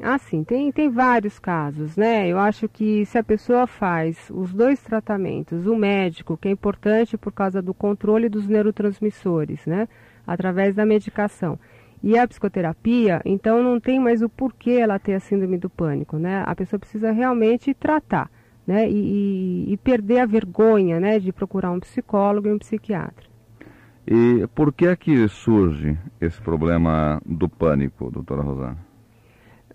Ah, 0.00 0.16
sim, 0.16 0.42
tem, 0.42 0.72
tem 0.72 0.88
vários 0.88 1.38
casos, 1.38 1.94
né? 1.94 2.26
Eu 2.26 2.38
acho 2.38 2.70
que 2.70 3.04
se 3.04 3.18
a 3.18 3.22
pessoa 3.22 3.66
faz 3.66 4.30
os 4.30 4.54
dois 4.54 4.80
tratamentos, 4.82 5.66
o 5.66 5.76
médico, 5.76 6.38
que 6.38 6.48
é 6.48 6.50
importante 6.50 7.18
por 7.18 7.30
causa 7.30 7.60
do 7.60 7.74
controle 7.74 8.30
dos 8.30 8.48
neurotransmissores, 8.48 9.66
né? 9.66 9.86
Através 10.26 10.74
da 10.74 10.86
medicação 10.86 11.58
e 12.02 12.18
a 12.18 12.26
psicoterapia, 12.26 13.22
então 13.24 13.62
não 13.62 13.78
tem 13.78 14.00
mais 14.00 14.22
o 14.22 14.28
porquê 14.28 14.72
ela 14.72 14.98
ter 14.98 15.14
a 15.14 15.20
síndrome 15.20 15.56
do 15.56 15.70
pânico, 15.70 16.18
né? 16.18 16.42
A 16.46 16.54
pessoa 16.54 16.80
precisa 16.80 17.12
realmente 17.12 17.72
tratar, 17.72 18.30
né? 18.66 18.88
E, 18.90 19.68
e, 19.68 19.72
e 19.72 19.76
perder 19.76 20.20
a 20.20 20.26
vergonha, 20.26 20.98
né? 20.98 21.18
De 21.18 21.32
procurar 21.32 21.70
um 21.70 21.78
psicólogo 21.78 22.48
e 22.48 22.52
um 22.52 22.58
psiquiatra. 22.58 23.30
E 24.06 24.46
por 24.54 24.72
que 24.72 24.86
é 24.86 24.96
que 24.96 25.28
surge 25.28 25.96
esse 26.20 26.40
problema 26.40 27.22
do 27.24 27.48
pânico, 27.48 28.10
doutora 28.10 28.42
Rosana? 28.42 28.78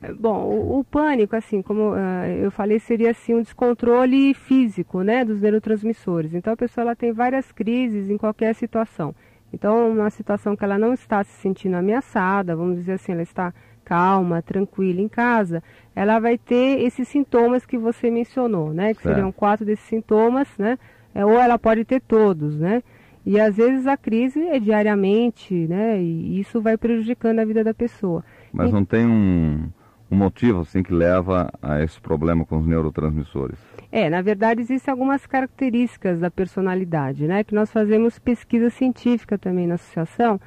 É, 0.01 0.13
bom, 0.13 0.43
o, 0.43 0.79
o 0.79 0.83
pânico, 0.83 1.35
assim, 1.35 1.61
como 1.61 1.91
uh, 1.93 2.25
eu 2.41 2.51
falei, 2.51 2.77
seria 2.77 3.11
assim 3.11 3.33
um 3.33 3.41
descontrole 3.41 4.33
físico, 4.33 5.01
né, 5.01 5.23
dos 5.23 5.41
neurotransmissores. 5.41 6.33
Então 6.33 6.53
a 6.53 6.57
pessoa 6.57 6.83
ela 6.83 6.95
tem 6.95 7.13
várias 7.13 7.51
crises 7.51 8.09
em 8.09 8.17
qualquer 8.17 8.53
situação. 8.53 9.15
Então, 9.53 9.91
uma 9.91 10.09
situação 10.09 10.55
que 10.55 10.63
ela 10.63 10.77
não 10.77 10.93
está 10.93 11.23
se 11.23 11.31
sentindo 11.41 11.75
ameaçada, 11.77 12.55
vamos 12.55 12.75
dizer 12.77 12.93
assim, 12.93 13.13
ela 13.13 13.21
está 13.21 13.53
calma, 13.85 14.41
tranquila 14.41 14.99
em 15.01 15.07
casa, 15.07 15.63
ela 15.95 16.19
vai 16.19 16.37
ter 16.37 16.81
esses 16.81 17.07
sintomas 17.07 17.65
que 17.65 17.77
você 17.77 18.11
mencionou, 18.11 18.73
né? 18.73 18.93
Que 18.93 19.01
Certo. 19.01 19.15
seriam 19.15 19.31
quatro 19.31 19.65
desses 19.65 19.85
sintomas, 19.85 20.47
né? 20.57 20.77
É, 21.15 21.25
ou 21.25 21.39
ela 21.39 21.57
pode 21.57 21.85
ter 21.85 22.01
todos, 22.01 22.59
né? 22.59 22.83
E 23.25 23.39
às 23.39 23.55
vezes 23.55 23.87
a 23.87 23.95
crise 23.97 24.41
é 24.47 24.59
diariamente, 24.59 25.53
né? 25.53 26.01
E 26.01 26.39
isso 26.39 26.61
vai 26.61 26.77
prejudicando 26.77 27.39
a 27.39 27.45
vida 27.45 27.63
da 27.63 27.73
pessoa. 27.73 28.23
Mas 28.51 28.69
E- 28.69 28.73
não 28.73 28.83
tem 28.85 29.05
um, 29.05 29.69
um 30.09 30.15
motivo 30.15 30.61
assim 30.61 30.81
que 30.81 30.93
leva 30.93 31.51
a 31.61 31.83
esse 31.83 31.99
problema 31.99 32.45
com 32.45 32.57
os 32.57 32.65
neurotransmissores. 32.65 33.57
É, 33.91 34.09
na 34.09 34.21
verdade 34.21 34.61
existem 34.61 34.91
algumas 34.91 35.25
características 35.25 36.19
da 36.19 36.31
personalidade, 36.31 37.27
né? 37.27 37.43
Que 37.43 37.53
nós 37.53 37.71
fazemos 37.71 38.19
pesquisa 38.19 38.69
científica 38.69 39.37
também 39.37 39.67
na 39.67 39.75
associação 39.75 40.39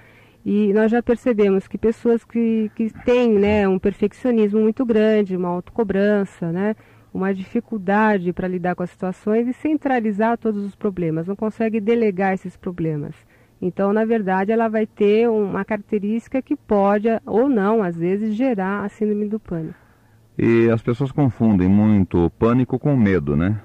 e 0.44 0.72
nós 0.72 0.90
já 0.90 1.02
percebemos 1.02 1.68
que 1.68 1.76
pessoas 1.76 2.24
que, 2.24 2.70
que 2.74 2.90
têm 3.04 3.38
né, 3.38 3.68
um 3.68 3.78
perfeccionismo 3.78 4.60
muito 4.60 4.84
grande, 4.86 5.36
uma 5.36 5.48
autocobrança, 5.48 6.50
né? 6.50 6.74
Uma 7.12 7.34
dificuldade 7.34 8.32
para 8.32 8.48
lidar 8.48 8.74
com 8.74 8.82
as 8.82 8.90
situações 8.90 9.46
e 9.48 9.52
centralizar 9.52 10.38
todos 10.38 10.64
os 10.64 10.74
problemas, 10.74 11.26
não 11.26 11.36
consegue 11.36 11.80
delegar 11.80 12.32
esses 12.32 12.56
problemas. 12.56 13.14
Então, 13.62 13.92
na 13.92 14.04
verdade, 14.04 14.52
ela 14.52 14.68
vai 14.68 14.86
ter 14.86 15.28
uma 15.28 15.64
característica 15.64 16.40
que 16.40 16.56
pode, 16.56 17.08
ou 17.26 17.48
não, 17.48 17.82
às 17.82 17.96
vezes, 17.96 18.34
gerar 18.34 18.84
a 18.84 18.88
síndrome 18.88 19.28
do 19.28 19.38
pânico. 19.38 19.74
E 20.38 20.70
as 20.70 20.80
pessoas 20.80 21.12
confundem 21.12 21.68
muito 21.68 22.30
pânico 22.38 22.78
com 22.78 22.96
medo, 22.96 23.36
né? 23.36 23.60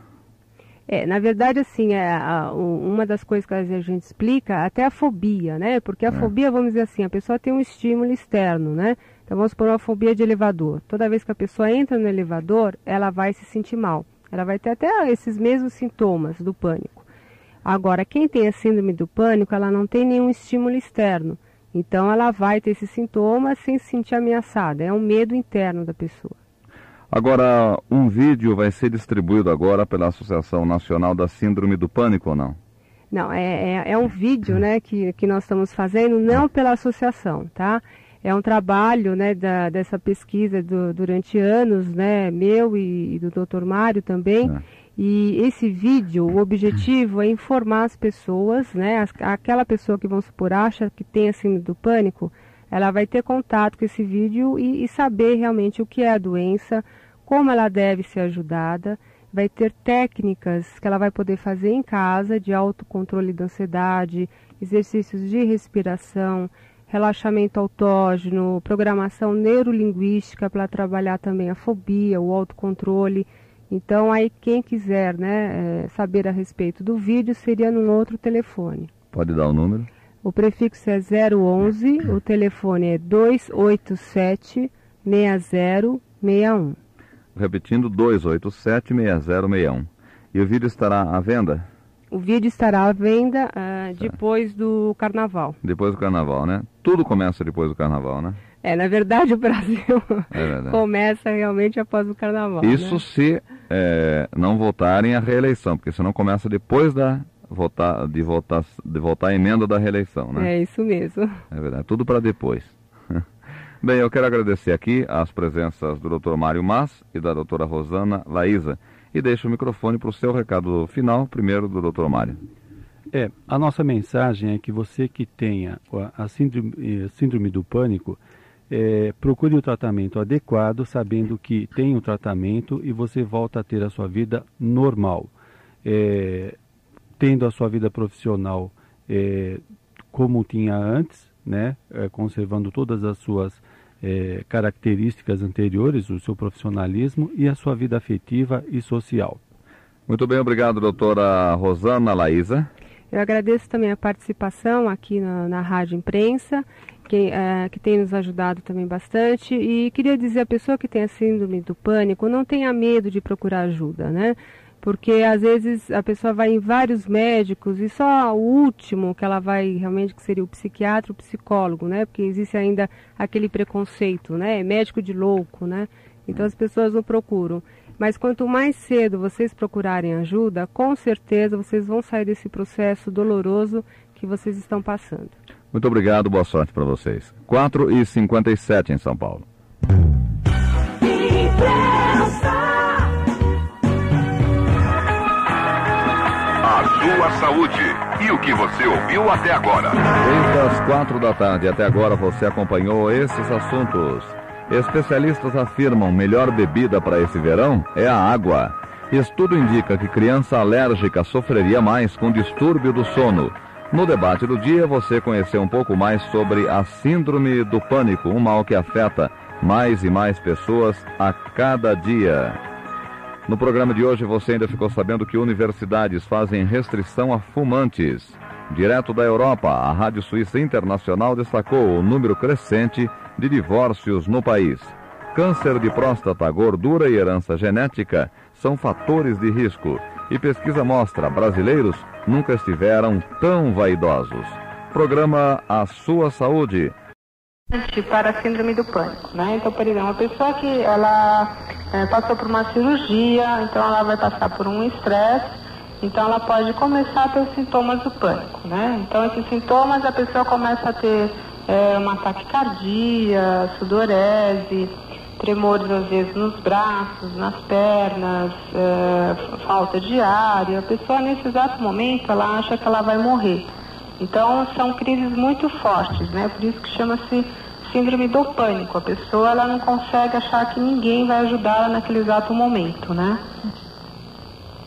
É, 0.88 1.06
na 1.06 1.18
verdade, 1.18 1.60
assim, 1.60 1.94
é, 1.94 2.12
a- 2.14 2.52
uma 2.54 3.06
das 3.06 3.24
coisas 3.24 3.46
que 3.46 3.54
a 3.54 3.64
gente 3.64 4.04
explica, 4.04 4.66
até 4.66 4.86
a 4.86 4.92
fobia, 4.92 5.58
né? 5.58 5.80
Porque 5.80 6.06
a 6.06 6.12
fobia, 6.12 6.52
vamos 6.52 6.68
dizer 6.68 6.82
assim, 6.82 7.04
a 7.04 7.10
pessoa 7.10 7.40
tem 7.40 7.52
um 7.54 7.60
estímulo 7.60 8.12
externo, 8.12 8.76
né? 8.76 8.96
Então 9.24 9.36
vamos 9.38 9.54
por 9.54 9.68
uma 9.68 9.80
fobia 9.80 10.14
de 10.14 10.22
elevador. 10.22 10.82
Toda 10.88 11.10
vez 11.10 11.24
que 11.24 11.32
a 11.32 11.36
pessoa 11.36 11.72
entra 11.72 11.98
no 11.98 12.08
elevador, 12.08 12.78
ela 12.86 13.10
vai 13.10 13.34
se 13.34 13.46
sentir 13.46 13.76
mal. 13.76 14.06
Ela 14.32 14.44
vai 14.44 14.60
ter 14.60 14.72
até 14.72 15.10
esses 15.10 15.38
mesmos 15.40 15.74
sintomas 15.74 16.40
do 16.40 16.54
pânico. 16.54 17.05
Agora, 17.66 18.06
quem 18.06 18.28
tem 18.28 18.48
a 18.48 18.52
síndrome 18.52 18.94
do 18.94 19.08
pânico, 19.08 19.56
ela 19.56 19.72
não 19.72 19.88
tem 19.88 20.06
nenhum 20.06 20.30
estímulo 20.30 20.76
externo. 20.76 21.36
Então 21.74 22.12
ela 22.12 22.30
vai 22.30 22.62
ter 22.62 22.70
esses 22.70 22.92
sintomas 22.92 23.58
sem 23.58 23.80
se 23.80 23.86
sentir 23.86 24.14
ameaçada. 24.14 24.84
É 24.84 24.94
um 24.94 25.00
medo 25.00 25.34
interno 25.34 25.84
da 25.84 25.94
pessoa. 25.94 26.36
Agora, 27.12 27.78
um 27.90 28.08
vídeo 28.08 28.56
vai 28.56 28.72
ser 28.72 28.90
distribuído 28.92 29.50
agora 29.50 29.86
pela 29.86 30.08
Associação 30.08 30.66
Nacional 30.66 31.16
da 31.16 31.28
Síndrome 31.28 31.76
do 31.76 31.90
Pânico 31.90 32.30
ou 32.30 32.36
não? 32.36 32.56
Não, 33.12 33.32
é, 33.32 33.84
é, 33.88 33.92
é 33.92 33.98
um 33.98 34.08
vídeo 34.08 34.60
né, 34.60 34.80
que, 34.80 35.12
que 35.14 35.26
nós 35.26 35.44
estamos 35.44 35.74
fazendo, 35.74 36.20
não 36.20 36.48
pela 36.48 36.72
associação, 36.72 37.50
tá? 37.54 37.82
É 38.24 38.34
um 38.34 38.42
trabalho 38.42 39.16
né, 39.16 39.34
da, 39.36 39.70
dessa 39.70 39.98
pesquisa 40.00 40.62
do- 40.62 40.94
durante 40.94 41.38
anos, 41.38 41.88
né, 41.92 42.32
meu 42.32 42.76
e, 42.76 43.16
e 43.16 43.20
do 43.20 43.30
Dr. 43.30 43.64
Mário 43.64 44.02
também. 44.02 44.48
E 44.98 45.42
esse 45.42 45.70
vídeo, 45.70 46.26
o 46.26 46.38
objetivo 46.38 47.22
é 47.22 47.28
informar 47.28 47.84
as 47.84 47.96
pessoas, 47.98 48.74
né, 48.74 49.06
aquela 49.20 49.66
pessoa 49.66 50.00
que, 50.00 50.08
vamos 50.08 50.26
supor, 50.26 50.54
acha 50.54 50.90
que 50.90 51.04
tem 51.04 51.28
a 51.28 51.34
síndrome 51.34 51.64
do 51.64 51.76
pânico, 51.76 52.32
ela 52.72 52.92
vai 52.92 53.06
ter 53.06 53.22
contato 53.22 53.78
com 53.78 53.84
esse 53.84 54.04
vídeo 54.04 54.58
e, 54.58 54.84
e 54.84 54.88
saber 54.88 55.36
realmente 55.36 55.82
o 55.82 55.86
que 55.86 56.02
é 56.02 56.12
a 56.12 56.18
doença, 56.18 56.84
como 57.26 57.52
ela 57.52 57.68
deve 57.68 58.04
ser 58.04 58.22
ajudada, 58.22 58.98
vai 59.34 59.50
ter 59.50 59.74
técnicas 59.84 60.80
que 60.80 60.88
ela 60.88 60.98
vai 60.98 61.12
poder 61.12 61.36
fazer 61.36 61.72
em 61.72 61.84
casa 61.84 62.40
de 62.40 62.54
autocontrole 62.54 63.34
da 63.34 63.46
ansiedade, 63.46 64.30
exercícios 64.62 65.30
de 65.30 65.44
respiração, 65.44 66.50
relaxamento 66.88 67.60
autógeno, 67.60 68.62
programação 68.64 69.34
neurolinguística 69.34 70.50
para 70.50 70.70
trabalhar 70.70 71.18
também 71.18 71.50
a 71.50 71.56
fobia, 71.56 72.22
o 72.22 72.32
autocontrole. 72.32 73.28
Então, 73.72 74.12
aí 74.12 74.32
quem 74.42 74.62
quiser 74.62 75.18
né, 75.18 75.84
eh, 75.84 75.88
saber 75.90 76.28
a 76.28 76.32
respeito 76.32 76.84
do 76.84 76.98
vídeo 76.98 77.34
seria 77.34 77.72
num 77.72 77.90
outro 77.90 78.18
telefone. 78.18 78.90
Pode 79.12 79.34
dar 79.34 79.48
o 79.48 79.54
número? 79.54 79.88
O 80.24 80.32
prefixo 80.32 80.90
é 80.90 81.00
011, 81.00 82.00
o 82.10 82.20
telefone 82.20 82.88
é 82.88 82.98
287 82.98 84.72
6061. 85.06 86.76
Repetindo, 87.38 87.90
287-6061. 87.90 89.86
E 90.34 90.40
o 90.42 90.48
vídeo 90.48 90.68
estará 90.68 91.02
à 91.02 91.20
venda 91.20 91.66
O 92.10 92.18
vídeo 92.18 92.48
estará 92.48 92.86
à 92.86 92.92
venda 92.94 93.50
ah, 93.56 93.92
depois 94.00 94.54
do 94.54 94.96
carnaval. 94.98 95.56
depois 95.64 95.94
do 95.94 95.98
carnaval, 95.98 96.46
né? 96.46 96.64
Tudo 96.82 97.06
começa 97.06 97.44
depois 97.44 97.70
do 97.70 97.76
carnaval, 97.76 98.22
né? 98.22 98.34
É, 98.64 98.76
na 98.76 98.88
verdade 98.88 99.34
o 99.34 99.38
Brasil 99.38 100.02
É 100.32 100.46
verdade. 100.46 100.72
começa 100.76 101.30
realmente 101.30 101.80
após 101.80 102.10
o 102.10 102.16
carnaval. 102.16 102.66
Isso 102.66 102.96
né? 102.96 103.00
se 103.00 103.44
eh, 103.70 104.28
não 104.36 104.58
votarem 104.58 105.16
a 105.16 105.20
reeleição, 105.20 105.78
porque 105.78 105.92
senão 105.92 106.12
começa 106.14 106.48
depois 106.50 106.94
da 106.94 107.22
votar, 107.50 108.08
de, 108.08 108.22
votar, 108.22 108.66
de 108.84 109.00
votar 109.00 109.32
a 109.32 109.36
emenda 109.36 109.66
da 109.68 109.78
reeleição, 109.78 110.32
né? 110.34 110.56
É 110.56 110.62
isso 110.64 110.84
mesmo. 110.84 111.30
É 111.52 111.60
verdade, 111.60 111.84
tudo 111.84 112.06
para 112.06 112.20
depois. 112.20 112.64
Bem, 113.82 113.98
eu 113.98 114.10
quero 114.10 114.26
agradecer 114.26 114.72
aqui 114.72 115.06
as 115.08 115.32
presenças 115.32 116.00
do 116.00 116.20
Dr. 116.20 116.36
Mário 116.36 116.64
Mas 116.64 117.04
e 117.14 117.20
da 117.20 117.34
doutora 117.34 117.66
Rosana 117.66 118.24
Laísa 118.26 118.80
e 119.14 119.22
deixo 119.22 119.48
o 119.48 119.52
microfone 119.52 119.98
para 119.98 120.10
o 120.10 120.14
seu 120.14 120.32
recado 120.34 120.88
final, 120.88 121.28
primeiro 121.28 121.68
do 121.68 121.92
Dr. 121.92 122.08
Mário. 122.10 122.38
É, 123.14 123.30
a 123.48 123.60
nossa 123.60 123.84
mensagem 123.84 124.56
é 124.56 124.58
que 124.60 124.72
você 124.72 125.08
que 125.08 125.26
tenha 125.26 125.80
a- 125.94 126.24
a 126.24 126.28
síndrome, 126.28 126.74
eh, 126.80 127.08
síndrome 127.10 127.50
do 127.52 127.64
pânico, 127.64 128.18
eh, 128.70 129.14
procure 129.20 129.56
o 129.56 129.62
tratamento 129.62 130.20
adequado, 130.20 130.86
sabendo 130.86 131.38
que 131.38 131.68
tem 131.76 131.96
o 131.96 132.02
tratamento 132.02 132.82
e 132.84 132.92
você 132.92 133.24
volta 133.24 133.60
a 133.60 133.64
ter 133.64 133.84
a 133.84 133.90
sua 133.90 134.08
vida 134.08 134.44
normal. 134.60 135.30
Eh, 135.84 136.56
tendo 137.18 137.46
a 137.46 137.52
sua 137.52 137.70
vida 137.70 137.90
profissional 137.90 138.72
eh, 139.08 139.60
como 140.12 140.44
tinha 140.44 140.76
antes, 140.76 141.30
né, 141.46 141.78
eh, 141.92 142.10
conservando 142.10 142.72
todas 142.72 143.04
as 143.04 143.18
suas 143.20 143.54
eh, 144.02 144.44
características 144.48 145.42
anteriores, 145.42 146.10
o 146.10 146.20
seu 146.20 146.36
profissionalismo 146.36 147.32
e 147.36 147.48
a 147.48 147.56
sua 147.56 147.76
vida 147.76 147.98
afetiva 147.98 148.64
e 148.70 148.82
social. 148.82 149.40
Muito 150.08 150.28
bem, 150.28 150.40
obrigado, 150.40 150.80
doutora 150.80 151.54
Rosana 151.56 152.14
Laísa. 152.14 152.70
Eu 153.12 153.20
agradeço 153.20 153.70
também 153.70 153.92
a 153.92 153.98
participação 153.98 154.90
aqui 154.90 155.20
na, 155.20 155.48
na 155.48 155.62
Rádio 155.62 155.98
Imprensa, 155.98 156.64
que, 157.08 157.30
eh, 157.32 157.70
que 157.70 157.80
tem 157.80 158.00
nos 158.00 158.14
ajudado 158.14 158.62
também 158.62 158.86
bastante. 158.86 159.56
E 159.56 159.92
queria 159.92 160.18
dizer 160.18 160.42
à 160.42 160.46
pessoa 160.46 160.78
que 160.78 160.88
tem 160.88 161.04
a 161.04 161.08
síndrome 161.08 161.62
do 161.62 161.76
pânico, 161.76 162.28
não 162.28 162.44
tenha 162.44 162.72
medo 162.74 163.10
de 163.10 163.22
procurar 163.22 163.62
ajuda, 163.62 164.10
né? 164.10 164.36
Porque 164.82 165.12
às 165.24 165.42
vezes 165.42 165.90
a 165.90 166.04
pessoa 166.04 166.34
vai 166.34 166.52
em 166.52 166.60
vários 166.60 167.08
médicos 167.08 167.80
e 167.80 167.90
só 167.90 168.36
o 168.36 168.40
último 168.40 169.16
que 169.16 169.26
ela 169.26 169.40
vai 169.40 169.78
realmente, 169.78 170.14
que 170.14 170.22
seria 170.22 170.44
o 170.44 170.48
psiquiatra, 170.48 171.12
o 171.12 171.16
psicólogo, 171.16 171.88
né? 171.88 172.06
Porque 172.06 172.22
existe 172.22 172.56
ainda 172.56 172.90
aquele 173.18 173.50
preconceito, 173.50 174.38
né? 174.38 174.62
Médico 174.64 175.02
de 175.02 175.14
louco, 175.14 175.66
né? 175.66 175.88
Então 176.28 176.46
as 176.46 176.54
pessoas 176.54 176.94
não 176.94 177.02
procuram. 177.02 177.64
Mas 177.98 178.18
quanto 178.18 178.48
mais 178.48 178.76
cedo 178.76 179.18
vocês 179.18 179.54
procurarem 179.54 180.16
ajuda, 180.16 180.68
com 180.68 180.96
certeza 180.96 181.58
vocês 181.58 181.88
vão 181.88 182.02
sair 182.02 182.26
desse 182.26 182.50
processo 182.50 183.10
doloroso 183.10 183.84
que 184.14 184.26
vocês 184.26 184.58
estão 184.58 184.82
passando. 184.82 185.32
Muito 185.76 185.90
obrigado, 185.90 186.30
boa 186.30 186.46
sorte 186.46 186.72
para 186.72 186.86
vocês. 186.86 187.36
4 187.46 187.92
e 187.92 188.06
57 188.06 188.94
em 188.94 188.98
São 188.98 189.14
Paulo. 189.14 189.46
A 196.64 196.84
sua 196.88 197.32
saúde 197.32 197.82
e 198.26 198.32
o 198.32 198.40
que 198.40 198.54
você 198.54 198.88
ouviu 198.88 199.30
até 199.30 199.52
agora. 199.52 199.92
Desde 199.92 200.60
as 200.60 200.80
quatro 200.88 201.20
da 201.20 201.34
tarde 201.34 201.68
até 201.68 201.84
agora 201.84 202.16
você 202.16 202.46
acompanhou 202.46 203.12
esses 203.12 203.52
assuntos. 203.52 204.24
Especialistas 204.72 205.58
afirmam 205.58 206.10
melhor 206.10 206.52
bebida 206.52 207.02
para 207.02 207.20
esse 207.20 207.38
verão 207.38 207.84
é 207.98 208.08
a 208.08 208.16
água. 208.16 208.74
Estudo 209.12 209.58
indica 209.58 209.98
que 209.98 210.08
criança 210.08 210.58
alérgica 210.58 211.22
sofreria 211.26 211.82
mais 211.82 212.16
com 212.16 212.32
distúrbio 212.32 212.94
do 212.94 213.04
sono. 213.08 213.52
No 213.96 214.06
debate 214.06 214.46
do 214.46 214.58
dia, 214.58 214.86
você 214.86 215.22
conheceu 215.22 215.62
um 215.62 215.70
pouco 215.70 215.96
mais 215.96 216.22
sobre 216.24 216.68
a 216.68 216.84
síndrome 216.84 217.64
do 217.64 217.80
pânico, 217.80 218.28
um 218.28 218.42
mal 218.42 218.66
que 218.66 218.76
afeta 218.76 219.32
mais 219.64 220.04
e 220.04 220.10
mais 220.10 220.38
pessoas 220.38 220.98
a 221.18 221.32
cada 221.32 221.94
dia. 221.94 222.54
No 223.48 223.58
programa 223.58 223.94
de 223.94 224.04
hoje 224.04 224.26
você 224.26 224.52
ainda 224.52 224.68
ficou 224.68 224.90
sabendo 224.90 225.26
que 225.26 225.38
universidades 225.38 226.26
fazem 226.26 226.66
restrição 226.66 227.32
a 227.32 227.40
fumantes. 227.40 228.38
Direto 228.72 229.14
da 229.14 229.24
Europa, 229.24 229.70
a 229.70 229.94
Rádio 229.94 230.22
Suíça 230.22 230.60
Internacional 230.60 231.34
destacou 231.34 231.98
o 231.98 232.04
número 232.04 232.36
crescente 232.36 233.10
de 233.40 233.48
divórcios 233.48 234.28
no 234.28 234.44
país. 234.44 234.82
Câncer 235.38 235.80
de 235.80 235.90
próstata, 235.90 236.52
gordura 236.52 237.10
e 237.10 237.16
herança 237.16 237.56
genética 237.56 238.30
são 238.56 238.76
fatores 238.76 239.40
de 239.40 239.50
risco. 239.50 239.98
E 240.30 240.40
pesquisa 240.40 240.84
mostra 240.84 241.30
brasileiros 241.30 241.96
nunca 242.28 242.54
estiveram 242.54 243.22
tão 243.40 243.74
vaidosos. 243.74 244.46
Programa 244.92 245.62
A 245.70 245.86
Sua 245.86 246.32
Saúde. 246.32 246.92
para 248.10 248.30
a 248.32 248.42
síndrome 248.42 248.74
do 248.74 248.84
pânico, 248.86 249.36
né? 249.36 249.58
Então, 249.58 249.72
por 249.72 249.86
exemplo, 249.86 250.04
uma 250.04 250.14
pessoa 250.16 250.54
que 250.54 250.82
ela 250.82 251.56
é, 251.94 252.06
passou 252.08 252.36
por 252.36 252.48
uma 252.48 252.74
cirurgia, 252.74 253.62
então 253.64 253.84
ela 253.84 254.04
vai 254.04 254.18
passar 254.18 254.50
por 254.50 254.68
um 254.68 254.84
estresse, 254.84 255.46
então 256.02 256.26
ela 256.26 256.40
pode 256.40 256.74
começar 256.74 257.26
a 257.26 257.30
ter 257.30 257.48
sintomas 257.54 258.02
do 258.04 258.12
pânico, 258.12 258.68
né? 258.68 259.06
Então 259.08 259.26
esses 259.26 259.48
sintomas 259.50 260.04
a 260.04 260.12
pessoa 260.12 260.44
começa 260.46 260.90
a 260.90 260.94
ter 260.94 261.32
é, 261.68 261.98
uma 261.98 262.18
taquicardia, 262.18 263.70
sudorese, 263.78 264.90
tremores 265.40 265.90
às 265.90 266.08
vezes 266.08 266.36
nos 266.36 266.56
braços, 266.60 267.36
nas 267.36 267.56
pernas, 267.68 268.52
é, 268.74 269.36
falta 269.66 270.00
de 270.00 270.20
ar, 270.20 270.70
e 270.70 270.76
a 270.76 270.82
pessoa 270.82 271.20
nesse 271.20 271.48
exato 271.48 271.82
momento 271.82 272.32
ela 272.32 272.58
acha 272.58 272.78
que 272.78 272.88
ela 272.88 273.02
vai 273.02 273.18
morrer. 273.18 273.66
Então 274.20 274.66
são 274.76 274.94
crises 274.94 275.32
muito 275.36 275.68
fortes, 275.70 276.30
né? 276.30 276.50
Por 276.50 276.64
isso 276.64 276.80
que 276.80 276.90
chama-se 276.90 277.46
síndrome 277.92 278.28
do 278.28 278.46
pânico. 278.46 278.98
A 278.98 279.02
pessoa 279.02 279.52
ela 279.52 279.68
não 279.68 279.80
consegue 279.80 280.38
achar 280.38 280.74
que 280.74 280.80
ninguém 280.80 281.28
vai 281.28 281.46
ajudá-la 281.46 281.90
naquele 281.90 282.20
exato 282.20 282.54
momento, 282.54 283.14
né? 283.14 283.40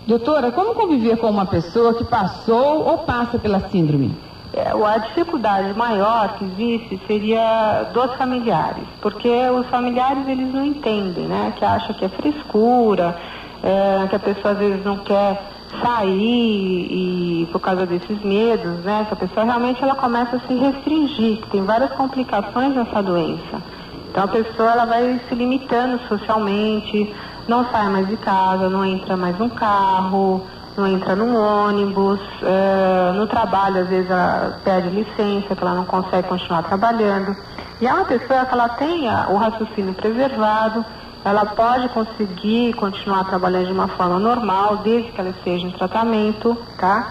Doutora, 0.07 0.51
como 0.51 0.75
conviver 0.75 1.19
com 1.19 1.29
uma 1.29 1.45
pessoa 1.45 1.93
que 1.93 2.05
passou 2.05 2.87
ou 2.87 2.99
passa 2.99 3.39
pela 3.39 3.69
síndrome? 3.69 4.28
É, 4.53 4.71
a 4.71 4.99
dificuldade 4.99 5.77
maior 5.77 6.37
que 6.39 6.45
existe 6.45 7.01
seria 7.07 7.91
dos 7.93 8.15
familiares, 8.15 8.85
porque 9.01 9.29
os 9.51 9.67
familiares 9.67 10.27
eles 10.27 10.53
não 10.53 10.65
entendem, 10.65 11.27
né? 11.27 11.53
Que 11.57 11.65
acham 11.65 11.95
que 11.95 12.05
é 12.05 12.09
frescura, 12.09 13.15
é, 13.63 14.07
que 14.09 14.17
a 14.17 14.19
pessoa 14.19 14.53
às 14.53 14.59
vezes 14.59 14.85
não 14.85 14.97
quer 14.99 15.43
sair 15.83 16.87
e 16.91 17.49
por 17.53 17.61
causa 17.61 17.85
desses 17.85 18.23
medos, 18.23 18.79
né? 18.85 19.05
Essa 19.07 19.17
pessoa 19.17 19.45
realmente 19.45 19.83
ela 19.83 19.95
começa 19.95 20.37
a 20.37 20.41
se 20.41 20.55
restringir, 20.55 21.41
tem 21.51 21.63
várias 21.65 21.93
complicações 21.93 22.75
nessa 22.75 23.03
doença. 23.03 23.63
Então 24.11 24.25
a 24.25 24.29
pessoa 24.29 24.73
ela 24.73 24.87
vai 24.87 25.21
se 25.29 25.35
limitando 25.35 26.01
socialmente, 26.09 27.15
não 27.47 27.71
sai 27.71 27.89
mais 27.89 28.09
de 28.09 28.17
casa, 28.17 28.69
não 28.71 28.85
entra 28.85 29.17
mais 29.17 29.39
no 29.39 29.51
carro, 29.51 30.47
não 30.79 30.87
entra 30.87 31.17
no 31.17 31.37
ônibus, 31.37 32.21
é, 32.43 33.13
no 33.13 33.27
trabalho 33.27 33.83
às 33.83 33.89
vezes 33.89 34.11
ela 34.11 34.59
perde 34.65 34.89
licença, 34.91 35.55
que 35.55 35.63
ela 35.63 35.75
não 35.75 35.85
consegue 35.85 36.29
continuar 36.29 36.63
trabalhando. 36.63 37.37
E 37.81 37.87
é 37.87 37.93
uma 37.93 38.05
pessoa 38.05 38.45
que 38.45 38.55
ela 38.55 38.69
tenha 38.71 39.27
o 39.29 39.37
raciocínio 39.37 39.95
preservado, 39.95 40.85
ela 41.25 41.45
pode 41.45 41.89
conseguir 41.91 42.73
continuar 42.75 43.25
trabalhando 43.25 43.67
de 43.67 43.73
uma 43.73 43.89
forma 43.89 44.19
normal, 44.19 44.79
desde 44.79 45.11
que 45.13 45.21
ela 45.21 45.31
esteja 45.31 45.67
em 45.67 45.71
tratamento, 45.71 46.57
tá? 46.79 47.09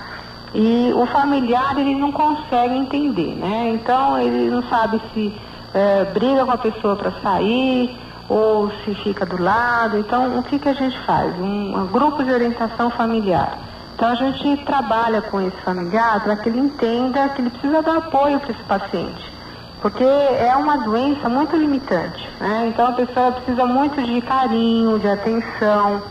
E 0.54 0.92
o 0.96 1.06
familiar, 1.06 1.78
ele 1.78 1.94
não 1.96 2.12
consegue 2.12 2.76
entender, 2.76 3.36
né? 3.36 3.70
Então, 3.74 4.18
ele 4.18 4.50
não 4.50 4.64
sabe 4.64 5.00
se 5.14 5.36
é, 5.74 6.06
briga 6.06 6.46
com 6.46 6.52
a 6.52 6.58
pessoa 6.58 6.96
para 6.96 7.12
sair 7.22 8.07
ou 8.30 8.72
se 8.84 8.94
fica 8.96 9.26
do 9.26 9.42
lado. 9.42 9.98
Então, 9.98 10.38
o 10.38 10.44
que, 10.44 10.60
que 10.60 10.70
a 10.70 10.74
gente 10.74 10.98
faz? 11.00 11.34
Um, 11.40 11.78
um 11.78 11.88
grupo 11.88 12.24
de 12.24 12.32
orientação 12.32 12.90
familiar. 12.90 13.58
Então, 13.96 14.10
a 14.10 14.16
gente 14.16 14.64
trabalha 14.64 15.22
com 15.22 15.42
esse 15.42 15.58
familiar 15.58 16.24
para 16.24 16.36
que 16.36 16.50
ele 16.50 16.60
entenda 16.60 17.30
que 17.30 17.42
ele 17.42 17.50
precisa 17.50 17.82
dar 17.82 17.98
apoio 17.98 18.40
para 18.40 18.52
esse 18.52 18.64
paciente 18.64 19.38
porque 19.82 20.04
é 20.04 20.56
uma 20.56 20.78
doença 20.80 21.30
muito 21.30 21.56
limitante, 21.56 22.28
né? 22.40 22.68
Então 22.68 22.88
a 22.88 22.94
pessoa 22.94 23.32
precisa 23.32 23.66
muito 23.66 24.02
de 24.02 24.22
carinho, 24.22 25.00
de 25.00 25.08
atenção 25.08 26.02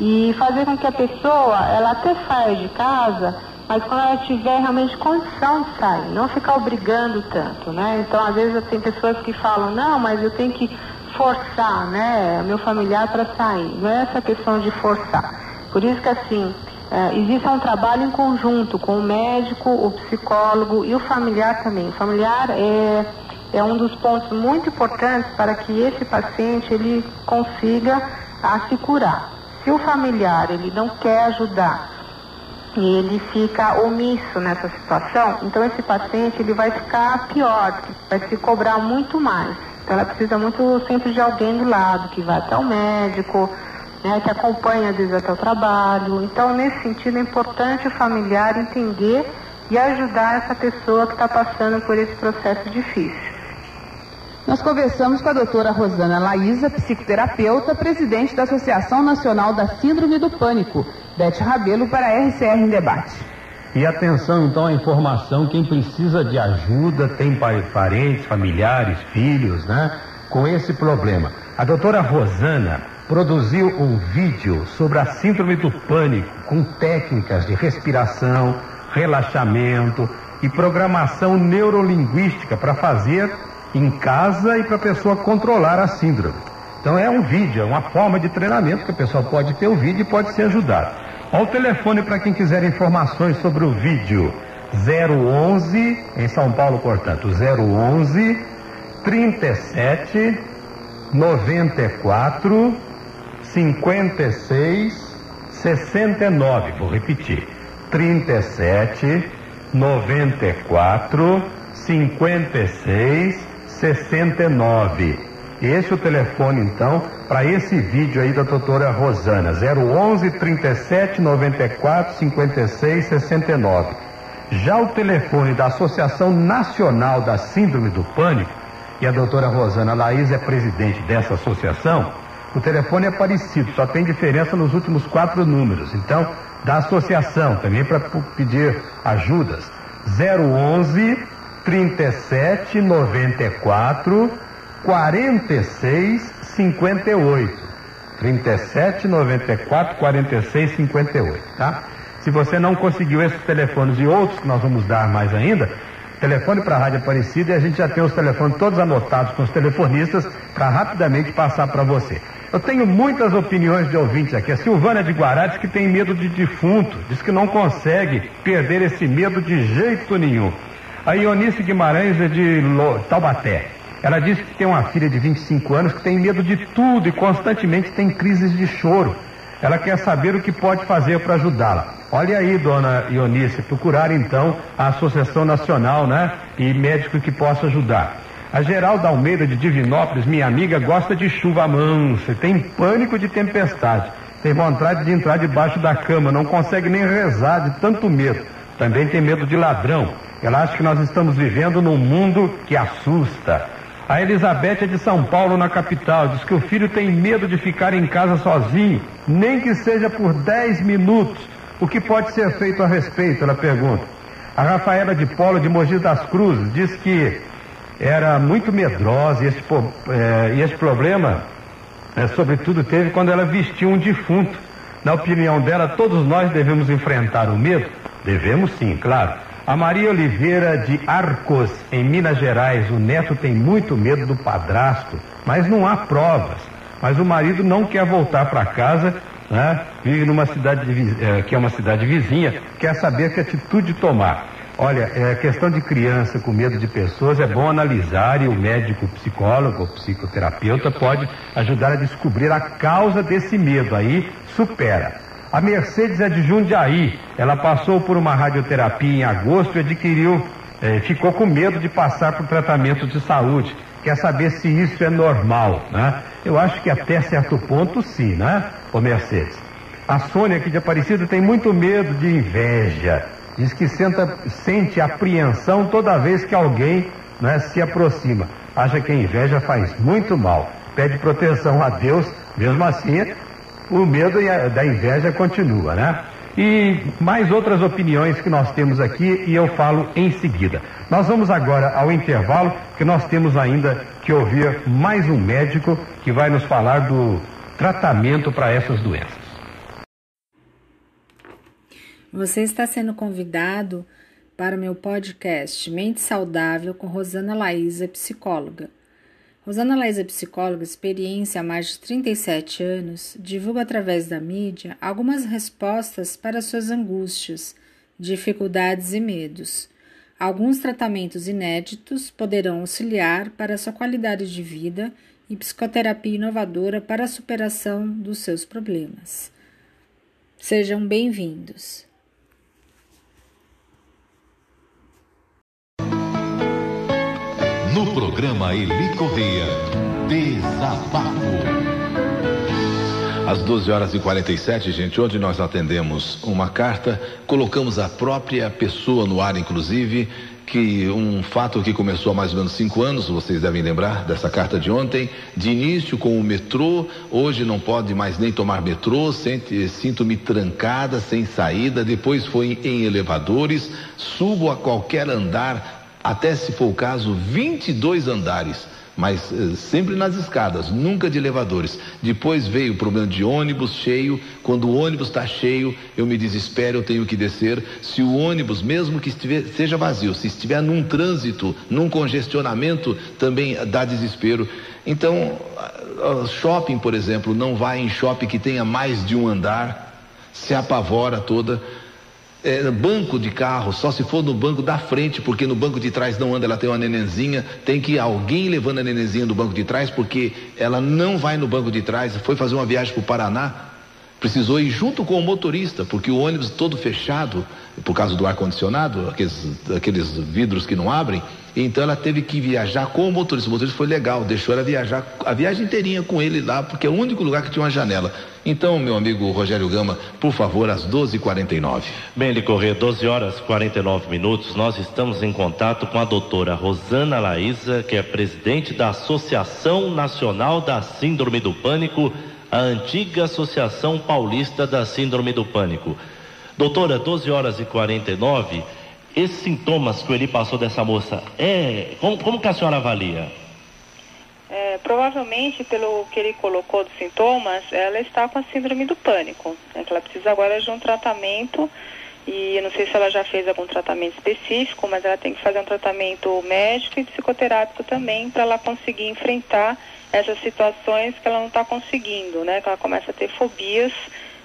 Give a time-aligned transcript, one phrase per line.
[0.00, 3.36] e fazer com que a pessoa, ela até saia de casa,
[3.68, 8.04] mas quando ela tiver realmente condição de sair, não ficar obrigando tanto, né?
[8.06, 10.68] Então às vezes tem pessoas que falam, não, mas eu tenho que
[11.16, 13.78] forçar, né, meu familiar para sair.
[13.80, 15.34] Não é essa questão de forçar.
[15.72, 16.54] Por isso que assim,
[16.90, 21.88] é, existe um trabalho em conjunto com o médico, o psicólogo e o familiar também.
[21.88, 23.06] O familiar é,
[23.54, 28.02] é um dos pontos muito importantes para que esse paciente ele consiga
[28.42, 29.30] a se curar.
[29.64, 31.88] Se o familiar ele não quer ajudar
[32.76, 38.36] e ele fica omisso nessa situação, então esse paciente ele vai ficar pior, vai se
[38.36, 39.56] cobrar muito mais.
[39.82, 43.50] Então ela precisa muito sempre de alguém do lado, que vai até o médico,
[44.02, 46.22] né, que acompanha às vezes até o trabalho.
[46.22, 49.24] Então, nesse sentido, é importante o familiar entender
[49.70, 53.32] e ajudar essa pessoa que está passando por esse processo difícil.
[54.46, 60.28] Nós conversamos com a doutora Rosana Laísa, psicoterapeuta, presidente da Associação Nacional da Síndrome do
[60.28, 60.84] Pânico,
[61.16, 63.31] Bete Rabelo, para a RCR em Debate.
[63.74, 67.34] E atenção então à informação, quem precisa de ajuda, tem
[67.72, 71.32] parentes, familiares, filhos, né, com esse problema.
[71.56, 78.56] A doutora Rosana produziu um vídeo sobre a síndrome do pânico com técnicas de respiração,
[78.92, 80.06] relaxamento
[80.42, 83.34] e programação neurolinguística para fazer
[83.74, 86.36] em casa e para a pessoa controlar a síndrome.
[86.82, 89.76] Então é um vídeo, é uma forma de treinamento que a pessoa pode ter o
[89.76, 91.01] vídeo e pode ser ajudada.
[91.34, 94.34] Olha o telefone para quem quiser informações sobre o vídeo.
[94.74, 98.38] 011 em São Paulo, portanto, 011
[99.02, 100.38] 37
[101.14, 102.76] 94
[103.44, 105.16] 56
[105.48, 106.72] 69.
[106.72, 107.48] Vou repetir.
[107.90, 109.24] 37
[109.72, 111.42] 94
[111.72, 115.31] 56 69.
[115.62, 122.18] Esse é o telefone então para esse vídeo aí da doutora Rosana, 011 37 94
[122.18, 123.94] 56 69.
[124.50, 128.50] Já o telefone da Associação Nacional da Síndrome do Pânico,
[129.00, 132.12] e a doutora Rosana Laís é presidente dessa associação,
[132.54, 135.94] o telefone é parecido, só tem diferença nos últimos quatro números.
[135.94, 136.28] Então,
[136.64, 138.00] da associação, também para
[138.36, 139.70] pedir ajudas,
[140.06, 141.18] 011
[141.64, 144.30] 37 94
[144.84, 146.22] 46
[146.56, 147.62] 58.
[148.18, 151.82] 37 94 46 58, tá?
[152.20, 155.68] Se você não conseguiu esses telefones e outros que nós vamos dar mais ainda,
[156.20, 159.42] telefone para a Rádio Aparecida e a gente já tem os telefones todos anotados com
[159.42, 162.20] os telefonistas para rapidamente passar para você.
[162.52, 164.52] Eu tenho muitas opiniões de ouvintes aqui.
[164.52, 168.82] A Silvana de Guará diz que tem medo de defunto, diz que não consegue perder
[168.82, 170.52] esse medo de jeito nenhum.
[171.04, 172.62] A Ionice Guimarães é de
[173.08, 173.81] Taubaté.
[174.02, 177.12] Ela diz que tem uma filha de 25 anos que tem medo de tudo e
[177.12, 179.14] constantemente tem crises de choro.
[179.62, 181.94] Ela quer saber o que pode fazer para ajudá-la.
[182.10, 186.32] Olha aí, dona Ionice, procurar então a Associação Nacional, né?
[186.58, 188.16] E médico que possa ajudar.
[188.52, 194.10] A Geralda Almeida de Divinópolis, minha amiga, gosta de chuva mansa, tem pânico de tempestade.
[194.42, 198.44] Tem vontade de entrar debaixo da cama, não consegue nem rezar de tanto medo.
[198.76, 200.12] Também tem medo de ladrão.
[200.42, 203.64] Ela acha que nós estamos vivendo num mundo que assusta.
[204.12, 206.28] A Elizabeth é de São Paulo, na capital.
[206.28, 210.34] Diz que o filho tem medo de ficar em casa sozinho, nem que seja por
[210.34, 211.38] 10 minutos.
[211.80, 213.42] O que pode ser feito a respeito?
[213.42, 214.04] Ela pergunta.
[214.54, 217.40] A Rafaela de Polo, de Mogi das Cruzes, diz que
[217.98, 219.62] era muito medrosa e esse,
[220.10, 221.44] é, esse problema,
[222.14, 224.58] é, sobretudo, teve quando ela vestiu um defunto.
[225.02, 227.86] Na opinião dela, todos nós devemos enfrentar o medo?
[228.26, 229.32] Devemos sim, claro.
[229.64, 235.16] A Maria Oliveira de Arcos, em Minas Gerais, o neto tem muito medo do padrasto,
[235.46, 236.58] mas não há provas.
[237.00, 239.14] Mas o marido não quer voltar para casa,
[239.48, 239.82] né?
[240.02, 244.48] vive numa cidade é, que é uma cidade vizinha, quer saber que atitude tomar.
[244.76, 249.06] Olha, é questão de criança com medo de pessoas, é bom analisar e o médico,
[249.06, 253.94] psicólogo, psicoterapeuta pode ajudar a descobrir a causa desse medo.
[253.94, 255.21] Aí supera.
[255.52, 257.20] A Mercedes é de Jundiaí.
[257.36, 260.42] Ela passou por uma radioterapia em agosto e adquiriu,
[260.80, 263.76] eh, ficou com medo de passar por tratamento de saúde.
[264.02, 266.22] Quer saber se isso é normal, né?
[266.42, 269.54] Eu acho que até certo ponto sim, né, ô Mercedes?
[270.08, 273.26] A Sônia aqui de Aparecida tem muito medo de inveja.
[273.58, 274.34] Diz que senta,
[274.64, 277.08] sente apreensão toda vez que alguém
[277.42, 278.48] né, se aproxima.
[278.74, 280.72] Acha que a inveja faz muito mal.
[280.96, 283.34] Pede proteção a Deus, mesmo assim,
[283.92, 284.38] o medo
[284.74, 286.24] da inveja continua, né?
[286.56, 290.82] E mais outras opiniões que nós temos aqui e eu falo em seguida.
[291.10, 296.32] Nós vamos agora ao intervalo, que nós temos ainda que ouvir mais um médico que
[296.32, 297.40] vai nos falar do
[297.78, 299.42] tratamento para essas doenças.
[302.32, 304.06] Você está sendo convidado
[304.56, 308.88] para o meu podcast Mente Saudável com Rosana Laísa, psicóloga.
[309.64, 316.36] Rosana Laísa, psicóloga, experiência há mais de 37 anos, divulga através da mídia algumas respostas
[316.36, 317.76] para suas angústias,
[318.18, 319.88] dificuldades e medos.
[320.36, 325.12] Alguns tratamentos inéditos poderão auxiliar para sua qualidade de vida
[325.48, 329.52] e psicoterapia inovadora para a superação dos seus problemas.
[330.58, 332.04] Sejam bem-vindos.
[338.02, 339.64] No programa Eli Correia,
[340.26, 341.38] Desabafo.
[343.46, 349.24] Às 12 horas e 47, gente, onde nós atendemos uma carta, colocamos a própria pessoa
[349.24, 350.28] no ar, inclusive,
[350.66, 354.50] que um fato que começou há mais ou menos cinco anos, vocês devem lembrar dessa
[354.50, 359.32] carta de ontem, de início com o metrô, hoje não pode mais nem tomar metrô,
[359.32, 366.86] sinto-me trancada, sem saída, depois foi em elevadores, subo a qualquer andar, até se for
[366.86, 371.98] o caso, 22 andares, mas eh, sempre nas escadas, nunca de elevadores.
[372.22, 374.40] Depois veio o problema de ônibus cheio.
[374.62, 377.82] Quando o ônibus está cheio, eu me desespero, eu tenho que descer.
[378.00, 383.76] Se o ônibus, mesmo que estiver, seja vazio, se estiver num trânsito, num congestionamento, também
[383.86, 384.68] dá desespero.
[385.04, 385.58] Então,
[386.60, 391.38] shopping, por exemplo, não vai em shopping que tenha mais de um andar, se apavora
[391.40, 391.82] toda
[392.64, 396.10] é, banco de carro, só se for no banco da frente, porque no banco de
[396.10, 399.54] trás não anda, ela tem uma nenenzinha, tem que ir alguém levando a nenenzinha do
[399.54, 403.12] banco de trás, porque ela não vai no banco de trás, foi fazer uma viagem
[403.12, 403.74] para o Paraná,
[404.38, 407.66] precisou ir junto com o motorista, porque o ônibus todo fechado,
[408.04, 411.42] por causa do ar-condicionado, aqueles, aqueles vidros que não abrem,
[411.74, 413.68] então ela teve que viajar com o motorista.
[413.68, 417.10] O motorista foi legal, deixou ela viajar a viagem inteirinha com ele lá, porque é
[417.10, 418.32] o único lugar que tinha uma janela.
[418.64, 422.02] Então, meu amigo Rogério Gama, por favor, às 12h49.
[422.36, 426.74] Bem, ele correr 12 horas e 49 minutos, nós estamos em contato com a doutora
[426.74, 432.32] Rosana Laísa, que é presidente da Associação Nacional da Síndrome do Pânico,
[432.70, 436.16] a antiga Associação Paulista da Síndrome do Pânico.
[436.78, 438.82] Doutora, 12 horas e 49,
[439.34, 443.50] esses sintomas que ele passou dessa moça, é, como, como que a senhora avalia?
[444.70, 449.76] É, provavelmente, pelo que ele colocou dos sintomas, ela está com a síndrome do pânico.
[449.94, 451.90] Né, que ela precisa agora de um tratamento
[452.46, 455.60] e eu não sei se ela já fez algum tratamento específico, mas ela tem que
[455.60, 459.96] fazer um tratamento médico e psicoterápico também para ela conseguir enfrentar
[460.32, 462.80] essas situações que ela não está conseguindo, né?
[462.80, 464.12] Que ela começa a ter fobias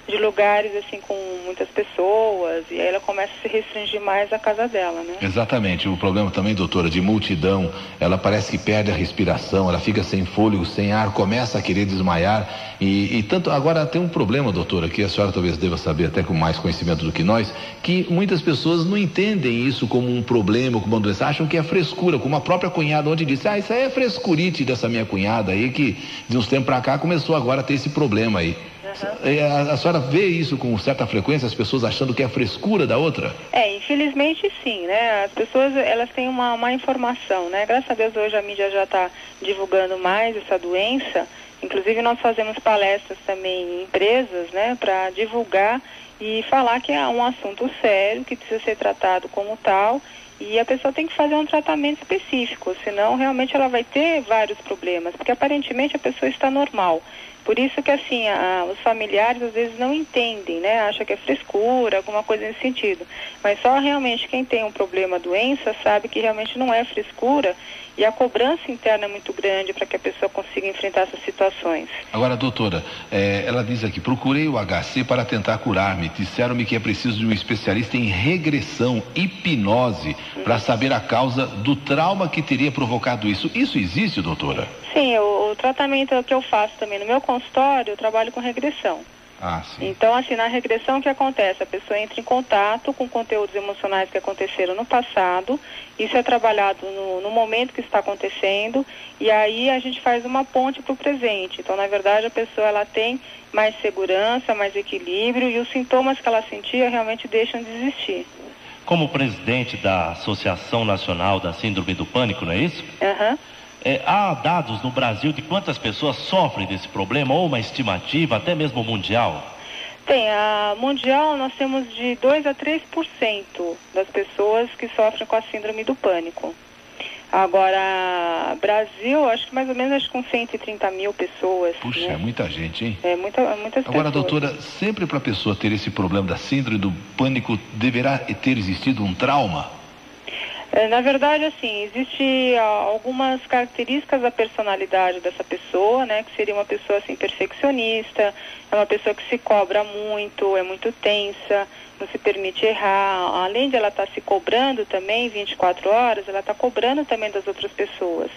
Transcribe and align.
de 0.07 0.17
lugares 0.17 0.71
assim 0.75 1.01
com 1.01 1.15
muitas 1.45 1.67
pessoas 1.69 2.65
e 2.71 2.79
aí 2.79 2.87
ela 2.87 2.99
começa 2.99 3.33
a 3.37 3.41
se 3.41 3.47
restringir 3.47 3.99
mais 3.99 4.31
a 4.31 4.39
casa 4.39 4.67
dela, 4.67 5.03
né? 5.03 5.15
Exatamente. 5.21 5.89
O 5.89 5.97
problema 5.97 6.31
também, 6.31 6.55
doutora, 6.55 6.89
de 6.89 7.01
multidão, 7.01 7.71
ela 7.99 8.17
parece 8.17 8.51
que 8.51 8.57
perde 8.57 8.89
a 8.89 8.93
respiração, 8.93 9.69
ela 9.69 9.79
fica 9.79 10.03
sem 10.03 10.25
fôlego, 10.25 10.65
sem 10.65 10.93
ar, 10.93 11.11
começa 11.13 11.57
a 11.57 11.61
querer 11.61 11.85
desmaiar 11.85 12.77
e, 12.79 13.17
e 13.17 13.23
tanto 13.23 13.51
agora 13.51 13.85
tem 13.85 14.01
um 14.01 14.07
problema, 14.07 14.51
doutora, 14.51 14.87
que 14.87 15.03
a 15.03 15.09
senhora 15.09 15.31
talvez 15.31 15.57
deva 15.57 15.77
saber 15.77 16.05
até 16.05 16.23
com 16.23 16.33
mais 16.33 16.57
conhecimento 16.57 17.03
do 17.03 17.11
que 17.11 17.23
nós, 17.23 17.53
que 17.83 18.05
muitas 18.09 18.41
pessoas 18.41 18.85
não 18.85 18.97
entendem 18.97 19.65
isso 19.67 19.87
como 19.87 20.09
um 20.09 20.23
problema, 20.23 20.79
como 20.79 20.95
uma 20.95 21.01
doença, 21.01 21.25
acham 21.25 21.47
que 21.47 21.57
é 21.57 21.63
frescura, 21.63 22.17
como 22.17 22.35
a 22.35 22.41
própria 22.41 22.69
cunhada 22.69 23.09
ontem 23.09 23.25
disse, 23.25 23.47
ah, 23.47 23.57
isso 23.57 23.73
aí 23.73 23.83
é 23.83 23.89
frescurite 23.89 24.63
dessa 24.63 24.87
minha 24.87 25.05
cunhada 25.05 25.51
aí 25.51 25.69
que 25.69 25.97
de 26.29 26.37
uns 26.37 26.47
tempos 26.47 26.65
para 26.65 26.81
cá 26.81 26.97
começou 26.97 27.35
agora 27.35 27.61
a 27.61 27.63
ter 27.63 27.73
esse 27.73 27.89
problema 27.89 28.39
aí. 28.39 28.55
Uhum. 29.03 29.69
A, 29.69 29.73
a, 29.73 29.77
senhora 29.77 29.99
vê 29.99 30.25
isso 30.25 30.57
com 30.57 30.77
certa 30.77 31.05
frequência, 31.05 31.45
as 31.45 31.53
pessoas 31.53 31.83
achando 31.83 32.13
que 32.13 32.23
é 32.23 32.27
frescura 32.27 32.87
da 32.87 32.97
outra? 32.97 33.35
É, 33.51 33.75
infelizmente 33.75 34.51
sim, 34.63 34.87
né? 34.87 35.25
As 35.25 35.31
pessoas, 35.31 35.75
elas 35.75 36.09
têm 36.11 36.27
uma, 36.27 36.53
uma 36.53 36.71
informação, 36.73 37.49
né? 37.49 37.65
Graças 37.65 37.91
a 37.91 37.93
Deus 37.93 38.15
hoje 38.15 38.35
a 38.35 38.41
mídia 38.41 38.69
já 38.71 38.83
está 38.83 39.09
divulgando 39.41 39.97
mais 39.97 40.35
essa 40.37 40.57
doença. 40.57 41.27
Inclusive 41.61 42.01
nós 42.01 42.19
fazemos 42.19 42.57
palestras 42.59 43.17
também 43.25 43.63
em 43.63 43.83
empresas, 43.83 44.51
né? 44.51 44.77
Para 44.79 45.09
divulgar 45.11 45.81
e 46.19 46.43
falar 46.49 46.79
que 46.81 46.91
é 46.91 47.07
um 47.07 47.23
assunto 47.23 47.69
sério, 47.81 48.25
que 48.25 48.35
precisa 48.35 48.63
ser 48.63 48.75
tratado 48.75 49.27
como 49.29 49.57
tal 49.57 50.01
e 50.39 50.59
a 50.59 50.65
pessoa 50.65 50.93
tem 50.93 51.07
que 51.07 51.15
fazer 51.15 51.35
um 51.35 51.45
tratamento 51.45 52.01
específico, 52.01 52.75
senão 52.83 53.15
realmente 53.15 53.55
ela 53.55 53.67
vai 53.67 53.83
ter 53.83 54.21
vários 54.21 54.57
problemas, 54.59 55.15
porque 55.15 55.31
aparentemente 55.31 55.95
a 55.95 55.99
pessoa 55.99 56.29
está 56.29 56.51
normal. 56.51 57.01
Por 57.43 57.57
isso 57.57 57.81
que 57.81 57.89
assim, 57.89 58.27
a, 58.27 58.67
os 58.69 58.77
familiares 58.79 59.41
às 59.41 59.53
vezes 59.53 59.79
não 59.79 59.93
entendem, 59.93 60.59
né? 60.59 60.81
Acha 60.81 61.05
que 61.05 61.13
é 61.13 61.17
frescura, 61.17 61.97
alguma 61.97 62.21
coisa 62.21 62.45
nesse 62.45 62.59
sentido. 62.59 63.07
Mas 63.41 63.61
só 63.61 63.79
realmente 63.79 64.27
quem 64.27 64.43
tem 64.43 64.65
um 64.65 64.71
problema, 64.71 65.17
doença, 65.17 65.73
sabe 65.81 66.09
que 66.09 66.19
realmente 66.19 66.59
não 66.59 66.73
é 66.73 66.83
frescura 66.83 67.55
e 67.97 68.05
a 68.05 68.11
cobrança 68.11 68.71
interna 68.71 69.05
é 69.05 69.07
muito 69.07 69.33
grande 69.33 69.73
para 69.73 69.85
que 69.85 69.95
a 69.95 69.99
pessoa 69.99 70.29
consiga 70.29 70.67
enfrentar 70.67 71.01
essas 71.01 71.23
situações. 71.25 71.89
Agora, 72.13 72.37
doutora, 72.37 72.83
é, 73.11 73.43
ela 73.45 73.63
diz 73.63 73.83
aqui: 73.83 73.99
procurei 73.99 74.47
o 74.47 74.53
HC 74.53 75.03
para 75.03 75.25
tentar 75.25 75.57
curar-me. 75.57 76.09
Disseram-me 76.09 76.65
que 76.65 76.75
é 76.75 76.79
preciso 76.79 77.17
de 77.17 77.25
um 77.25 77.31
especialista 77.31 77.97
em 77.97 78.05
regressão, 78.05 79.01
hipnose, 79.15 80.15
uhum. 80.35 80.43
para 80.43 80.59
saber 80.59 80.93
a 80.93 80.99
causa 80.99 81.47
do 81.47 81.75
trauma 81.75 82.29
que 82.29 82.41
teria 82.41 82.71
provocado 82.71 83.27
isso. 83.27 83.49
Isso 83.55 83.79
existe, 83.79 84.21
doutora? 84.21 84.67
Sim, 84.93 85.17
o, 85.17 85.51
o 85.51 85.55
tratamento 85.55 86.23
que 86.23 86.33
eu 86.33 86.41
faço 86.41 86.73
também 86.79 86.99
no 86.99 87.05
meu 87.05 87.19
consultório, 87.19 87.91
eu 87.91 87.97
trabalho 87.97 88.31
com 88.31 88.39
regressão. 88.39 89.01
Ah. 89.39 89.61
Então, 89.79 90.15
assim, 90.15 90.35
na 90.35 90.47
regressão 90.47 90.97
o 90.97 91.01
que 91.01 91.09
acontece? 91.09 91.61
A 91.61 91.65
pessoa 91.65 91.99
entra 91.99 92.19
em 92.19 92.23
contato 92.23 92.91
com 92.93 93.07
conteúdos 93.07 93.53
emocionais 93.55 94.09
que 94.09 94.17
aconteceram 94.17 94.73
no 94.73 94.85
passado, 94.85 95.59
isso 95.97 96.17
é 96.17 96.23
trabalhado 96.23 96.89
no, 96.89 97.21
no 97.21 97.29
momento 97.29 97.73
que 97.73 97.81
está 97.81 97.99
acontecendo, 97.99 98.85
e 99.19 99.29
aí 99.29 99.69
a 99.69 99.79
gente 99.79 100.01
faz 100.01 100.25
uma 100.25 100.43
ponte 100.43 100.81
para 100.81 100.93
o 100.93 100.97
presente. 100.97 101.61
Então, 101.61 101.75
na 101.75 101.87
verdade, 101.87 102.25
a 102.25 102.31
pessoa 102.31 102.67
ela 102.67 102.85
tem 102.85 103.21
mais 103.53 103.79
segurança, 103.79 104.55
mais 104.55 104.75
equilíbrio, 104.75 105.49
e 105.49 105.59
os 105.59 105.69
sintomas 105.69 106.19
que 106.19 106.27
ela 106.27 106.43
sentia 106.49 106.89
realmente 106.89 107.27
deixam 107.27 107.61
de 107.61 107.69
existir. 107.69 108.25
Como 108.85 109.09
presidente 109.09 109.77
da 109.77 110.11
Associação 110.11 110.83
Nacional 110.83 111.39
da 111.39 111.53
Síndrome 111.53 111.93
do 111.93 112.05
Pânico, 112.05 112.45
não 112.45 112.53
é 112.53 112.57
isso? 112.57 112.83
Aham. 113.01 113.31
Uhum. 113.31 113.37
É, 113.87 114.01
há 114.05 114.33
dados 114.33 114.83
no 114.83 114.91
Brasil 114.91 115.31
de 115.31 115.41
quantas 115.41 115.77
pessoas 115.77 116.17
sofrem 116.17 116.67
desse 116.67 116.89
problema, 116.89 117.33
ou 117.33 117.45
uma 117.45 117.57
estimativa, 117.57 118.35
até 118.35 118.53
mesmo 118.53 118.83
mundial? 118.83 119.41
Tem, 120.05 120.29
a 120.29 120.75
mundial 120.77 121.37
nós 121.37 121.53
temos 121.53 121.95
de 121.95 122.15
2 122.15 122.47
a 122.47 122.53
3% 122.53 122.81
das 123.93 124.09
pessoas 124.09 124.69
que 124.77 124.89
sofrem 124.89 125.25
com 125.25 125.37
a 125.37 125.41
síndrome 125.41 125.85
do 125.85 125.95
pânico. 125.95 126.53
Agora, 127.31 128.57
Brasil, 128.59 129.29
acho 129.29 129.47
que 129.47 129.55
mais 129.55 129.69
ou 129.69 129.75
menos 129.75 129.93
acho 129.93 130.09
com 130.09 130.21
130 130.21 130.91
mil 130.91 131.13
pessoas. 131.13 131.73
Puxa, 131.77 132.07
né? 132.07 132.15
é 132.15 132.17
muita 132.17 132.49
gente, 132.49 132.83
hein? 132.83 132.97
É 133.01 133.15
muita, 133.15 133.41
muitas 133.55 133.87
Agora, 133.87 134.11
pessoas. 134.11 134.31
doutora, 134.31 134.61
sempre 134.61 135.05
para 135.05 135.17
a 135.17 135.21
pessoa 135.21 135.55
ter 135.55 135.71
esse 135.71 135.89
problema 135.89 136.27
da 136.27 136.35
síndrome 136.35 136.77
do 136.77 136.91
pânico, 137.15 137.57
deverá 137.75 138.17
ter 138.17 138.57
existido 138.57 139.01
um 139.01 139.13
trauma? 139.13 139.76
É, 140.71 140.87
na 140.87 141.01
verdade, 141.01 141.45
assim, 141.45 141.83
existe 141.83 142.55
algumas 142.57 143.41
características 143.47 144.21
da 144.21 144.29
personalidade 144.29 145.21
dessa 145.21 145.43
pessoa, 145.43 146.05
né? 146.05 146.23
Que 146.23 146.35
seria 146.35 146.53
uma 146.53 146.65
pessoa, 146.65 146.99
assim, 146.99 147.15
perfeccionista, 147.15 148.33
é 148.71 148.75
uma 148.75 148.85
pessoa 148.85 149.15
que 149.15 149.27
se 149.29 149.37
cobra 149.37 149.83
muito, 149.83 150.57
é 150.57 150.63
muito 150.63 150.91
tensa, 150.91 151.67
não 151.99 152.07
se 152.07 152.17
permite 152.17 152.65
errar. 152.65 153.43
Além 153.45 153.69
de 153.69 153.77
ela 153.77 153.87
estar 153.87 154.05
tá 154.05 154.13
se 154.13 154.21
cobrando 154.21 154.85
também 154.85 155.29
24 155.29 155.89
horas, 155.89 156.27
ela 156.27 156.39
está 156.39 156.53
cobrando 156.53 157.05
também 157.05 157.31
das 157.31 157.47
outras 157.47 157.71
pessoas. 157.71 158.29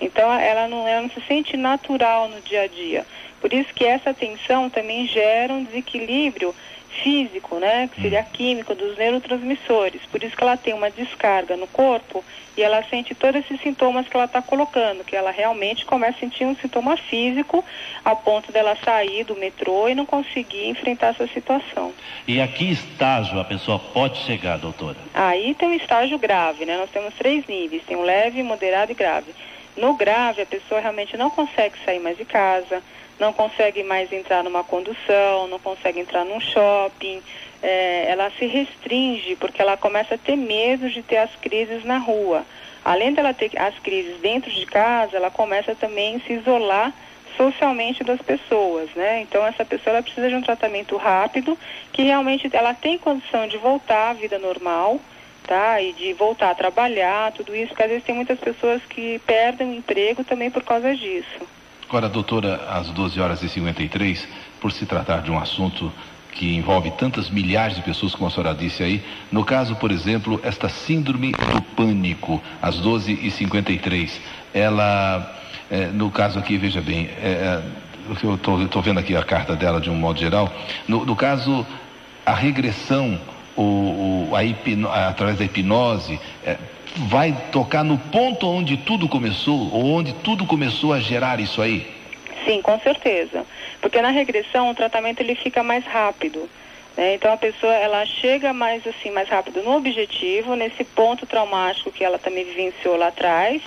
Então, 0.00 0.32
ela 0.32 0.68
não, 0.68 0.86
ela 0.86 1.02
não 1.02 1.10
se 1.10 1.20
sente 1.22 1.56
natural 1.56 2.28
no 2.28 2.40
dia 2.40 2.62
a 2.62 2.66
dia. 2.66 3.04
Por 3.40 3.52
isso 3.52 3.74
que 3.74 3.84
essa 3.84 4.14
tensão 4.14 4.70
também 4.70 5.06
gera 5.06 5.52
um 5.52 5.64
desequilíbrio 5.64 6.54
físico, 6.92 7.58
né, 7.58 7.88
que 7.92 8.00
seria 8.00 8.22
químico 8.22 8.74
dos 8.74 8.96
neurotransmissores. 8.96 10.02
Por 10.10 10.22
isso 10.22 10.36
que 10.36 10.42
ela 10.42 10.56
tem 10.56 10.74
uma 10.74 10.90
descarga 10.90 11.56
no 11.56 11.66
corpo 11.66 12.24
e 12.56 12.62
ela 12.62 12.82
sente 12.84 13.14
todos 13.14 13.40
esses 13.40 13.60
sintomas 13.60 14.06
que 14.06 14.16
ela 14.16 14.26
está 14.26 14.42
colocando, 14.42 15.04
que 15.04 15.16
ela 15.16 15.30
realmente 15.30 15.84
começa 15.84 16.18
a 16.18 16.20
sentir 16.20 16.44
um 16.44 16.54
sintoma 16.54 16.96
físico 16.96 17.64
a 18.04 18.14
ponto 18.14 18.52
dela 18.52 18.76
sair 18.84 19.24
do 19.24 19.34
metrô 19.34 19.88
e 19.88 19.94
não 19.94 20.04
conseguir 20.04 20.68
enfrentar 20.68 21.08
essa 21.08 21.26
situação. 21.28 21.92
E 22.28 22.40
a 22.40 22.46
que 22.46 22.70
estágio 22.70 23.40
a 23.40 23.44
pessoa 23.44 23.78
pode 23.78 24.18
chegar, 24.18 24.58
doutora? 24.58 24.98
Aí 25.14 25.54
tem 25.54 25.68
um 25.68 25.74
estágio 25.74 26.18
grave, 26.18 26.66
né? 26.66 26.76
Nós 26.76 26.90
temos 26.90 27.14
três 27.14 27.46
níveis, 27.46 27.82
tem 27.84 27.96
o 27.96 28.02
leve, 28.02 28.42
moderado 28.42 28.92
e 28.92 28.94
grave. 28.94 29.32
No 29.76 29.94
grave, 29.94 30.42
a 30.42 30.46
pessoa 30.46 30.80
realmente 30.80 31.16
não 31.16 31.30
consegue 31.30 31.76
sair 31.84 31.98
mais 31.98 32.18
de 32.18 32.26
casa, 32.26 32.82
não 33.18 33.32
consegue 33.32 33.82
mais 33.82 34.12
entrar 34.12 34.42
numa 34.42 34.64
condução, 34.64 35.46
não 35.46 35.58
consegue 35.58 36.00
entrar 36.00 36.24
num 36.24 36.40
shopping, 36.40 37.22
é, 37.62 38.10
ela 38.10 38.30
se 38.38 38.46
restringe 38.46 39.36
porque 39.36 39.62
ela 39.62 39.76
começa 39.76 40.16
a 40.16 40.18
ter 40.18 40.36
medo 40.36 40.90
de 40.90 41.02
ter 41.02 41.18
as 41.18 41.34
crises 41.36 41.84
na 41.84 41.98
rua. 41.98 42.44
Além 42.84 43.12
dela 43.12 43.32
ter 43.32 43.50
as 43.56 43.78
crises 43.78 44.20
dentro 44.20 44.50
de 44.50 44.66
casa, 44.66 45.16
ela 45.16 45.30
começa 45.30 45.74
também 45.74 46.16
a 46.16 46.20
se 46.20 46.32
isolar 46.32 46.92
socialmente 47.36 48.04
das 48.04 48.20
pessoas, 48.20 48.90
né? 48.94 49.22
Então 49.22 49.46
essa 49.46 49.64
pessoa 49.64 49.94
ela 49.94 50.02
precisa 50.02 50.28
de 50.28 50.34
um 50.34 50.42
tratamento 50.42 50.96
rápido, 50.96 51.56
que 51.92 52.02
realmente 52.02 52.48
ela 52.52 52.74
tem 52.74 52.98
condição 52.98 53.46
de 53.46 53.56
voltar 53.56 54.10
à 54.10 54.12
vida 54.12 54.38
normal, 54.38 55.00
tá? 55.46 55.80
E 55.80 55.92
de 55.92 56.12
voltar 56.12 56.50
a 56.50 56.54
trabalhar, 56.54 57.32
tudo 57.32 57.54
isso, 57.54 57.68
porque 57.68 57.82
às 57.84 57.88
vezes 57.88 58.04
tem 58.04 58.14
muitas 58.14 58.38
pessoas 58.38 58.82
que 58.84 59.18
perdem 59.20 59.70
o 59.70 59.74
emprego 59.74 60.24
também 60.24 60.50
por 60.50 60.62
causa 60.62 60.94
disso. 60.94 61.46
Agora, 61.92 62.08
doutora, 62.08 62.54
às 62.70 62.88
12 62.88 63.20
horas 63.20 63.42
e 63.42 63.50
53, 63.50 64.26
por 64.58 64.72
se 64.72 64.86
tratar 64.86 65.20
de 65.20 65.30
um 65.30 65.38
assunto 65.38 65.92
que 66.32 66.56
envolve 66.56 66.90
tantas 66.92 67.28
milhares 67.28 67.76
de 67.76 67.82
pessoas, 67.82 68.14
como 68.14 68.28
a 68.28 68.30
senhora 68.30 68.54
disse 68.54 68.82
aí, 68.82 69.04
no 69.30 69.44
caso, 69.44 69.76
por 69.76 69.92
exemplo, 69.92 70.40
esta 70.42 70.70
síndrome 70.70 71.32
do 71.32 71.60
pânico, 71.76 72.42
às 72.62 72.78
12 72.78 73.12
e 73.22 73.30
53, 73.30 74.22
ela, 74.54 75.38
é, 75.70 75.88
no 75.88 76.10
caso 76.10 76.38
aqui, 76.38 76.56
veja 76.56 76.80
bem, 76.80 77.10
é, 77.22 77.28
é 77.28 77.62
eu 78.22 78.36
estou 78.64 78.80
vendo 78.80 78.98
aqui 78.98 79.14
a 79.14 79.22
carta 79.22 79.54
dela 79.54 79.78
de 79.78 79.90
um 79.90 79.94
modo 79.94 80.18
geral, 80.18 80.50
no, 80.88 81.04
no 81.04 81.14
caso, 81.14 81.66
a 82.24 82.32
regressão, 82.32 83.20
o, 83.54 84.30
o, 84.30 84.34
a 84.34 84.42
hipno, 84.42 84.90
através 84.90 85.36
da 85.36 85.44
hipnose, 85.44 86.18
é, 86.42 86.56
vai 86.96 87.36
tocar 87.50 87.84
no 87.84 87.98
ponto 87.98 88.46
onde 88.46 88.76
tudo 88.76 89.08
começou, 89.08 89.72
ou 89.72 89.84
onde 89.84 90.12
tudo 90.14 90.46
começou 90.46 90.92
a 90.92 91.00
gerar 91.00 91.40
isso 91.40 91.60
aí? 91.62 91.86
Sim, 92.44 92.60
com 92.62 92.78
certeza. 92.80 93.44
Porque 93.80 94.00
na 94.00 94.10
regressão 94.10 94.70
o 94.70 94.74
tratamento 94.74 95.20
ele 95.20 95.34
fica 95.34 95.62
mais 95.62 95.84
rápido. 95.84 96.48
Né? 96.96 97.14
Então 97.14 97.32
a 97.32 97.36
pessoa 97.36 97.72
ela 97.72 98.04
chega 98.04 98.52
mais 98.52 98.86
assim 98.86 99.10
mais 99.10 99.28
rápido 99.28 99.62
no 99.62 99.76
objetivo, 99.76 100.54
nesse 100.54 100.84
ponto 100.84 101.26
traumático 101.26 101.90
que 101.90 102.04
ela 102.04 102.18
também 102.18 102.44
vivenciou 102.44 102.96
lá 102.96 103.08
atrás. 103.08 103.62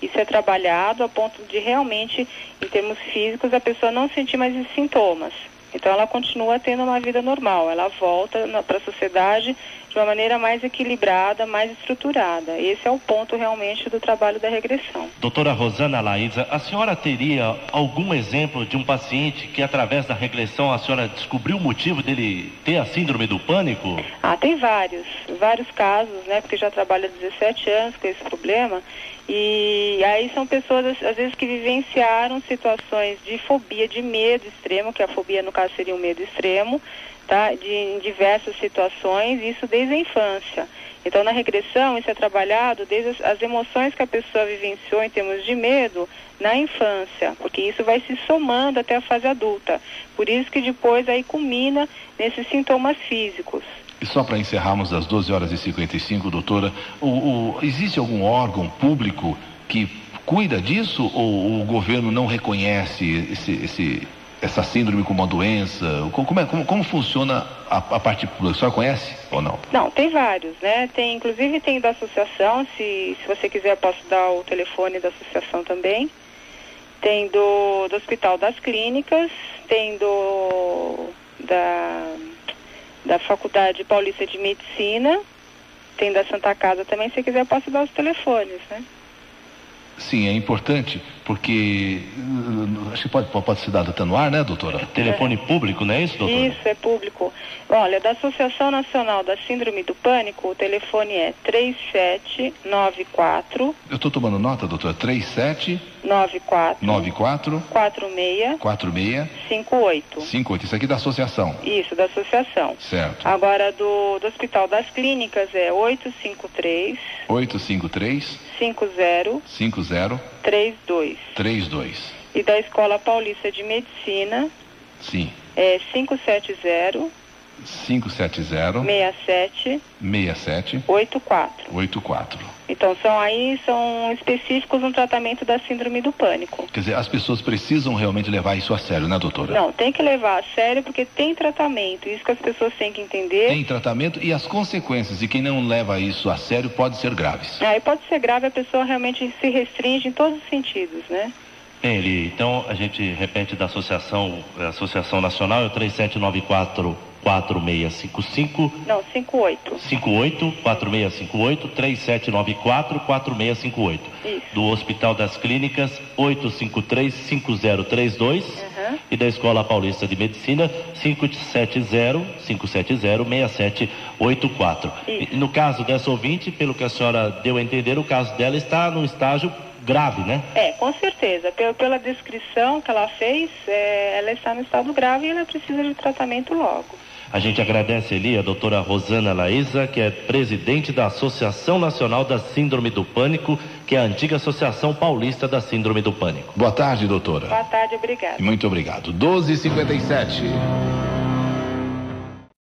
Isso 0.00 0.18
é 0.18 0.24
trabalhado 0.24 1.04
a 1.04 1.08
ponto 1.08 1.42
de 1.44 1.58
realmente, 1.58 2.26
em 2.60 2.68
termos 2.68 2.98
físicos, 2.98 3.52
a 3.52 3.60
pessoa 3.60 3.92
não 3.92 4.08
sentir 4.08 4.38
mais 4.38 4.54
esses 4.56 4.74
sintomas. 4.74 5.32
Então 5.74 5.92
ela 5.92 6.06
continua 6.06 6.58
tendo 6.58 6.82
uma 6.82 6.98
vida 6.98 7.22
normal, 7.22 7.70
ela 7.70 7.88
volta 7.88 8.40
para 8.66 8.78
a 8.78 8.80
sociedade 8.80 9.56
de 9.90 9.98
uma 9.98 10.06
maneira 10.06 10.38
mais 10.38 10.62
equilibrada, 10.62 11.46
mais 11.46 11.72
estruturada. 11.72 12.58
Esse 12.58 12.86
é 12.86 12.90
o 12.90 12.98
ponto 12.98 13.36
realmente 13.36 13.90
do 13.90 13.98
trabalho 13.98 14.38
da 14.38 14.48
regressão. 14.48 15.08
Doutora 15.18 15.52
Rosana 15.52 16.00
Laísa, 16.00 16.46
a 16.48 16.58
senhora 16.60 16.94
teria 16.94 17.56
algum 17.72 18.14
exemplo 18.14 18.64
de 18.64 18.76
um 18.76 18.84
paciente 18.84 19.48
que, 19.48 19.62
através 19.62 20.06
da 20.06 20.14
regressão, 20.14 20.72
a 20.72 20.78
senhora 20.78 21.08
descobriu 21.08 21.56
o 21.56 21.60
motivo 21.60 22.02
dele 22.02 22.52
ter 22.64 22.76
a 22.76 22.86
síndrome 22.86 23.26
do 23.26 23.38
pânico? 23.40 23.96
Ah, 24.22 24.36
tem 24.36 24.56
vários, 24.56 25.06
vários 25.38 25.68
casos, 25.72 26.24
né? 26.26 26.40
Porque 26.40 26.56
já 26.56 26.70
trabalho 26.70 27.06
há 27.06 27.20
17 27.20 27.68
anos 27.70 27.96
com 27.96 28.06
esse 28.06 28.22
problema. 28.22 28.80
E 29.28 30.02
aí 30.04 30.30
são 30.34 30.46
pessoas, 30.46 30.86
às 31.02 31.16
vezes, 31.16 31.34
que 31.34 31.46
vivenciaram 31.46 32.40
situações 32.42 33.18
de 33.24 33.38
fobia, 33.38 33.86
de 33.86 34.02
medo 34.02 34.44
extremo, 34.46 34.92
que 34.92 35.02
a 35.02 35.08
fobia, 35.08 35.42
no 35.42 35.52
caso, 35.52 35.72
seria 35.76 35.94
um 35.94 35.98
medo 35.98 36.22
extremo, 36.22 36.80
tá? 37.30 37.54
De, 37.54 37.72
em 37.72 38.00
diversas 38.00 38.58
situações, 38.58 39.40
isso 39.40 39.64
desde 39.68 39.94
a 39.94 39.98
infância. 39.98 40.66
Então, 41.06 41.22
na 41.22 41.30
regressão, 41.30 41.96
isso 41.96 42.10
é 42.10 42.14
trabalhado 42.14 42.84
desde 42.84 43.10
as, 43.10 43.20
as 43.20 43.40
emoções 43.40 43.94
que 43.94 44.02
a 44.02 44.06
pessoa 44.06 44.44
vivenciou 44.44 45.00
em 45.00 45.08
termos 45.08 45.46
de 45.46 45.54
medo 45.54 46.08
na 46.40 46.56
infância, 46.56 47.34
porque 47.38 47.60
isso 47.60 47.84
vai 47.84 48.00
se 48.00 48.18
somando 48.26 48.80
até 48.80 48.96
a 48.96 49.00
fase 49.00 49.28
adulta. 49.28 49.80
Por 50.16 50.28
isso 50.28 50.50
que 50.50 50.60
depois 50.60 51.08
aí 51.08 51.22
culmina 51.22 51.88
nesses 52.18 52.48
sintomas 52.48 52.96
físicos. 52.96 53.62
E 54.00 54.06
só 54.06 54.24
para 54.24 54.36
encerrarmos 54.36 54.92
às 54.92 55.06
12 55.06 55.32
horas 55.32 55.52
e 55.52 55.58
55, 55.58 56.30
doutora, 56.30 56.72
o, 57.00 57.06
o, 57.06 57.58
existe 57.62 57.98
algum 57.98 58.24
órgão 58.24 58.68
público 58.68 59.38
que 59.68 59.88
cuida 60.26 60.60
disso 60.60 61.08
ou 61.14 61.60
o 61.60 61.64
governo 61.64 62.10
não 62.10 62.26
reconhece 62.26 63.28
esse, 63.30 63.52
esse, 63.52 64.08
essa 64.40 64.62
síndrome 64.62 65.02
como 65.04 65.22
uma 65.22 65.26
doença? 65.28 65.86
Como, 66.12 66.40
é, 66.40 66.46
como, 66.46 66.64
como 66.64 66.82
funciona 66.84 67.46
a, 67.68 67.76
a 67.78 68.00
parte 68.00 68.26
pública? 68.26 68.52
A 68.52 68.54
senhora 68.54 68.74
conhece 68.74 69.14
ou 69.30 69.42
não? 69.42 69.58
Não, 69.72 69.90
tem 69.90 70.10
vários, 70.10 70.56
né? 70.60 70.88
Tem, 70.94 71.16
inclusive 71.16 71.60
tem 71.60 71.80
da 71.80 71.90
associação, 71.90 72.66
se, 72.76 73.16
se 73.20 73.28
você 73.28 73.48
quiser 73.48 73.76
posso 73.76 73.98
dar 74.08 74.30
o 74.30 74.44
telefone 74.44 74.98
da 74.98 75.08
associação 75.08 75.62
também. 75.64 76.10
Tem 77.00 77.28
do, 77.28 77.88
do 77.88 77.96
Hospital 77.96 78.36
das 78.36 78.58
Clínicas, 78.58 79.30
tem 79.68 79.96
do 79.96 81.10
da, 81.38 82.16
da 83.04 83.18
Faculdade 83.18 83.84
Paulista 83.84 84.26
de 84.26 84.36
Medicina, 84.38 85.20
tem 85.96 86.12
da 86.12 86.24
Santa 86.24 86.54
Casa 86.54 86.84
também, 86.84 87.10
se 87.10 87.22
quiser 87.22 87.46
posso 87.46 87.70
dar 87.70 87.84
os 87.84 87.90
telefones, 87.90 88.60
né? 88.70 88.82
Sim, 90.00 90.28
é 90.28 90.32
importante, 90.32 91.00
porque 91.24 92.02
uh, 92.16 92.92
acho 92.92 93.02
que 93.02 93.08
pode, 93.08 93.28
pode 93.28 93.60
ser 93.60 93.70
dado 93.70 93.90
até 93.90 94.04
no 94.04 94.16
ar, 94.16 94.28
né, 94.30 94.42
doutora? 94.42 94.78
Telefone 94.94 95.36
público, 95.36 95.84
não 95.84 95.92
é 95.94 96.02
isso, 96.02 96.16
doutora? 96.18 96.46
Isso, 96.46 96.58
é 96.64 96.74
público. 96.74 97.30
Olha, 97.68 98.00
da 98.00 98.12
Associação 98.12 98.70
Nacional 98.70 99.22
da 99.22 99.36
Síndrome 99.46 99.82
do 99.82 99.94
Pânico, 99.94 100.48
o 100.48 100.54
telefone 100.54 101.12
é 101.12 101.34
3794 101.44 103.76
Eu 103.88 103.96
estou 103.96 104.10
tomando 104.10 104.38
nota, 104.38 104.66
doutora. 104.66 104.94
37 104.94 105.78
94 106.02 106.84
94 106.86 107.62
46 107.70 108.58
46 108.58 109.28
58. 109.48 110.20
58. 110.22 110.64
Isso 110.64 110.76
aqui 110.76 110.86
da 110.86 110.96
associação. 110.96 111.56
Isso, 111.62 111.94
da 111.94 112.04
associação. 112.04 112.76
Certo. 112.80 113.26
Agora 113.26 113.72
do, 113.72 114.18
do 114.18 114.26
Hospital 114.26 114.68
das 114.68 114.88
Clínicas 114.90 115.54
é 115.54 115.72
853 115.72 116.98
853 117.28 118.38
50 118.58 119.40
50 119.46 120.20
32. 120.42 121.18
32. 121.34 122.12
E 122.34 122.42
da 122.42 122.58
Escola 122.58 122.98
Paulista 122.98 123.50
de 123.50 123.62
Medicina 123.62 124.48
Sim. 125.00 125.32
é 125.56 125.78
570 125.92 127.10
570 127.64 128.82
67 128.82 129.80
67 130.00 130.84
84. 130.86 131.76
84. 131.76 132.60
Então 132.70 132.96
são 133.02 133.18
aí 133.18 133.60
são 133.66 134.12
específicos 134.12 134.80
no 134.80 134.92
tratamento 134.92 135.44
da 135.44 135.58
síndrome 135.58 136.00
do 136.00 136.12
pânico. 136.12 136.68
Quer 136.72 136.80
dizer, 136.80 136.94
as 136.94 137.08
pessoas 137.08 137.42
precisam 137.42 137.94
realmente 137.94 138.30
levar 138.30 138.54
isso 138.56 138.72
a 138.72 138.78
sério, 138.78 139.08
né, 139.08 139.18
doutora? 139.18 139.52
Não, 139.52 139.72
tem 139.72 139.90
que 139.90 140.00
levar 140.00 140.38
a 140.38 140.42
sério 140.54 140.82
porque 140.82 141.04
tem 141.04 141.34
tratamento. 141.34 142.08
Isso 142.08 142.24
que 142.24 142.30
as 142.30 142.38
pessoas 142.38 142.72
têm 142.74 142.92
que 142.92 143.00
entender. 143.00 143.48
Tem 143.48 143.64
tratamento 143.64 144.20
e 144.22 144.32
as 144.32 144.46
consequências 144.46 145.18
de 145.18 145.26
quem 145.26 145.42
não 145.42 145.66
leva 145.66 145.98
isso 145.98 146.30
a 146.30 146.36
sério 146.36 146.70
podem 146.70 146.98
ser 146.98 147.12
graves. 147.14 147.60
Aí 147.60 147.80
pode 147.80 148.02
ser 148.08 148.20
grave, 148.20 148.46
a 148.46 148.50
pessoa 148.50 148.84
realmente 148.84 149.34
se 149.40 149.50
restringe 149.50 150.08
em 150.08 150.12
todos 150.12 150.38
os 150.38 150.48
sentidos, 150.48 151.02
né? 151.08 151.32
Bem, 151.82 151.96
Eli, 151.96 152.26
então 152.26 152.64
a 152.68 152.74
gente 152.74 153.02
repete 153.12 153.56
da 153.56 153.64
associação, 153.64 154.44
a 154.58 154.68
Associação 154.68 155.20
Nacional, 155.20 155.62
é 155.62 155.66
o 155.66 155.70
3794 155.70 157.09
4655 157.22 158.72
Não, 158.86 159.02
58. 159.12 159.78
58 159.78 160.52
4658 160.62 161.68
3794 161.68 163.00
4658. 163.00 164.02
Isso. 164.24 164.42
Do 164.54 164.64
Hospital 164.64 165.14
das 165.14 165.36
Clínicas 165.36 166.00
853 166.16 167.12
5032 167.14 168.44
Uhum. 168.80 168.98
e 169.10 169.16
da 169.16 169.26
Escola 169.26 169.62
Paulista 169.64 170.06
de 170.06 170.16
Medicina 170.16 170.68
570 171.00 172.20
570 172.46 173.00
6784. 173.00 174.92
E 175.08 175.28
No 175.36 175.48
caso 175.48 175.84
dessa 175.84 176.10
ouvinte, 176.10 176.50
pelo 176.50 176.74
que 176.74 176.84
a 176.84 176.88
senhora 176.88 177.30
deu 177.42 177.56
a 177.56 177.62
entender, 177.62 177.98
o 177.98 178.04
caso 178.04 178.34
dela 178.36 178.56
está 178.56 178.90
num 178.90 179.04
estágio 179.04 179.52
grave, 179.82 180.22
né? 180.22 180.42
É, 180.54 180.72
com 180.72 180.92
certeza. 180.94 181.50
Pela, 181.52 181.72
pela 181.74 181.98
descrição 181.98 182.80
que 182.80 182.90
ela 182.90 183.08
fez, 183.08 183.50
é, 183.66 184.18
ela 184.18 184.32
está 184.32 184.54
no 184.54 184.60
estado 184.62 184.92
grave 184.92 185.26
e 185.26 185.30
ela 185.30 185.44
precisa 185.44 185.82
de 185.82 185.94
tratamento 185.94 186.52
logo. 186.54 186.84
A 187.32 187.38
gente 187.38 187.60
agradece 187.60 188.14
ali 188.16 188.36
a 188.36 188.42
doutora 188.42 188.80
Rosana 188.80 189.32
Laísa, 189.32 189.86
que 189.86 190.00
é 190.00 190.10
presidente 190.10 190.90
da 190.92 191.06
Associação 191.06 191.78
Nacional 191.78 192.24
da 192.24 192.40
Síndrome 192.40 192.90
do 192.90 193.04
Pânico, 193.04 193.56
que 193.86 193.94
é 193.94 194.00
a 194.00 194.02
antiga 194.02 194.34
Associação 194.34 194.92
Paulista 194.92 195.46
da 195.46 195.60
Síndrome 195.60 196.02
do 196.02 196.12
Pânico. 196.12 196.52
Boa 196.56 196.72
tarde, 196.72 197.06
doutora. 197.06 197.46
Boa 197.46 197.64
tarde, 197.64 197.94
obrigada. 197.94 198.36
Muito 198.40 198.66
obrigado. 198.66 199.12
12h57. 199.12 200.42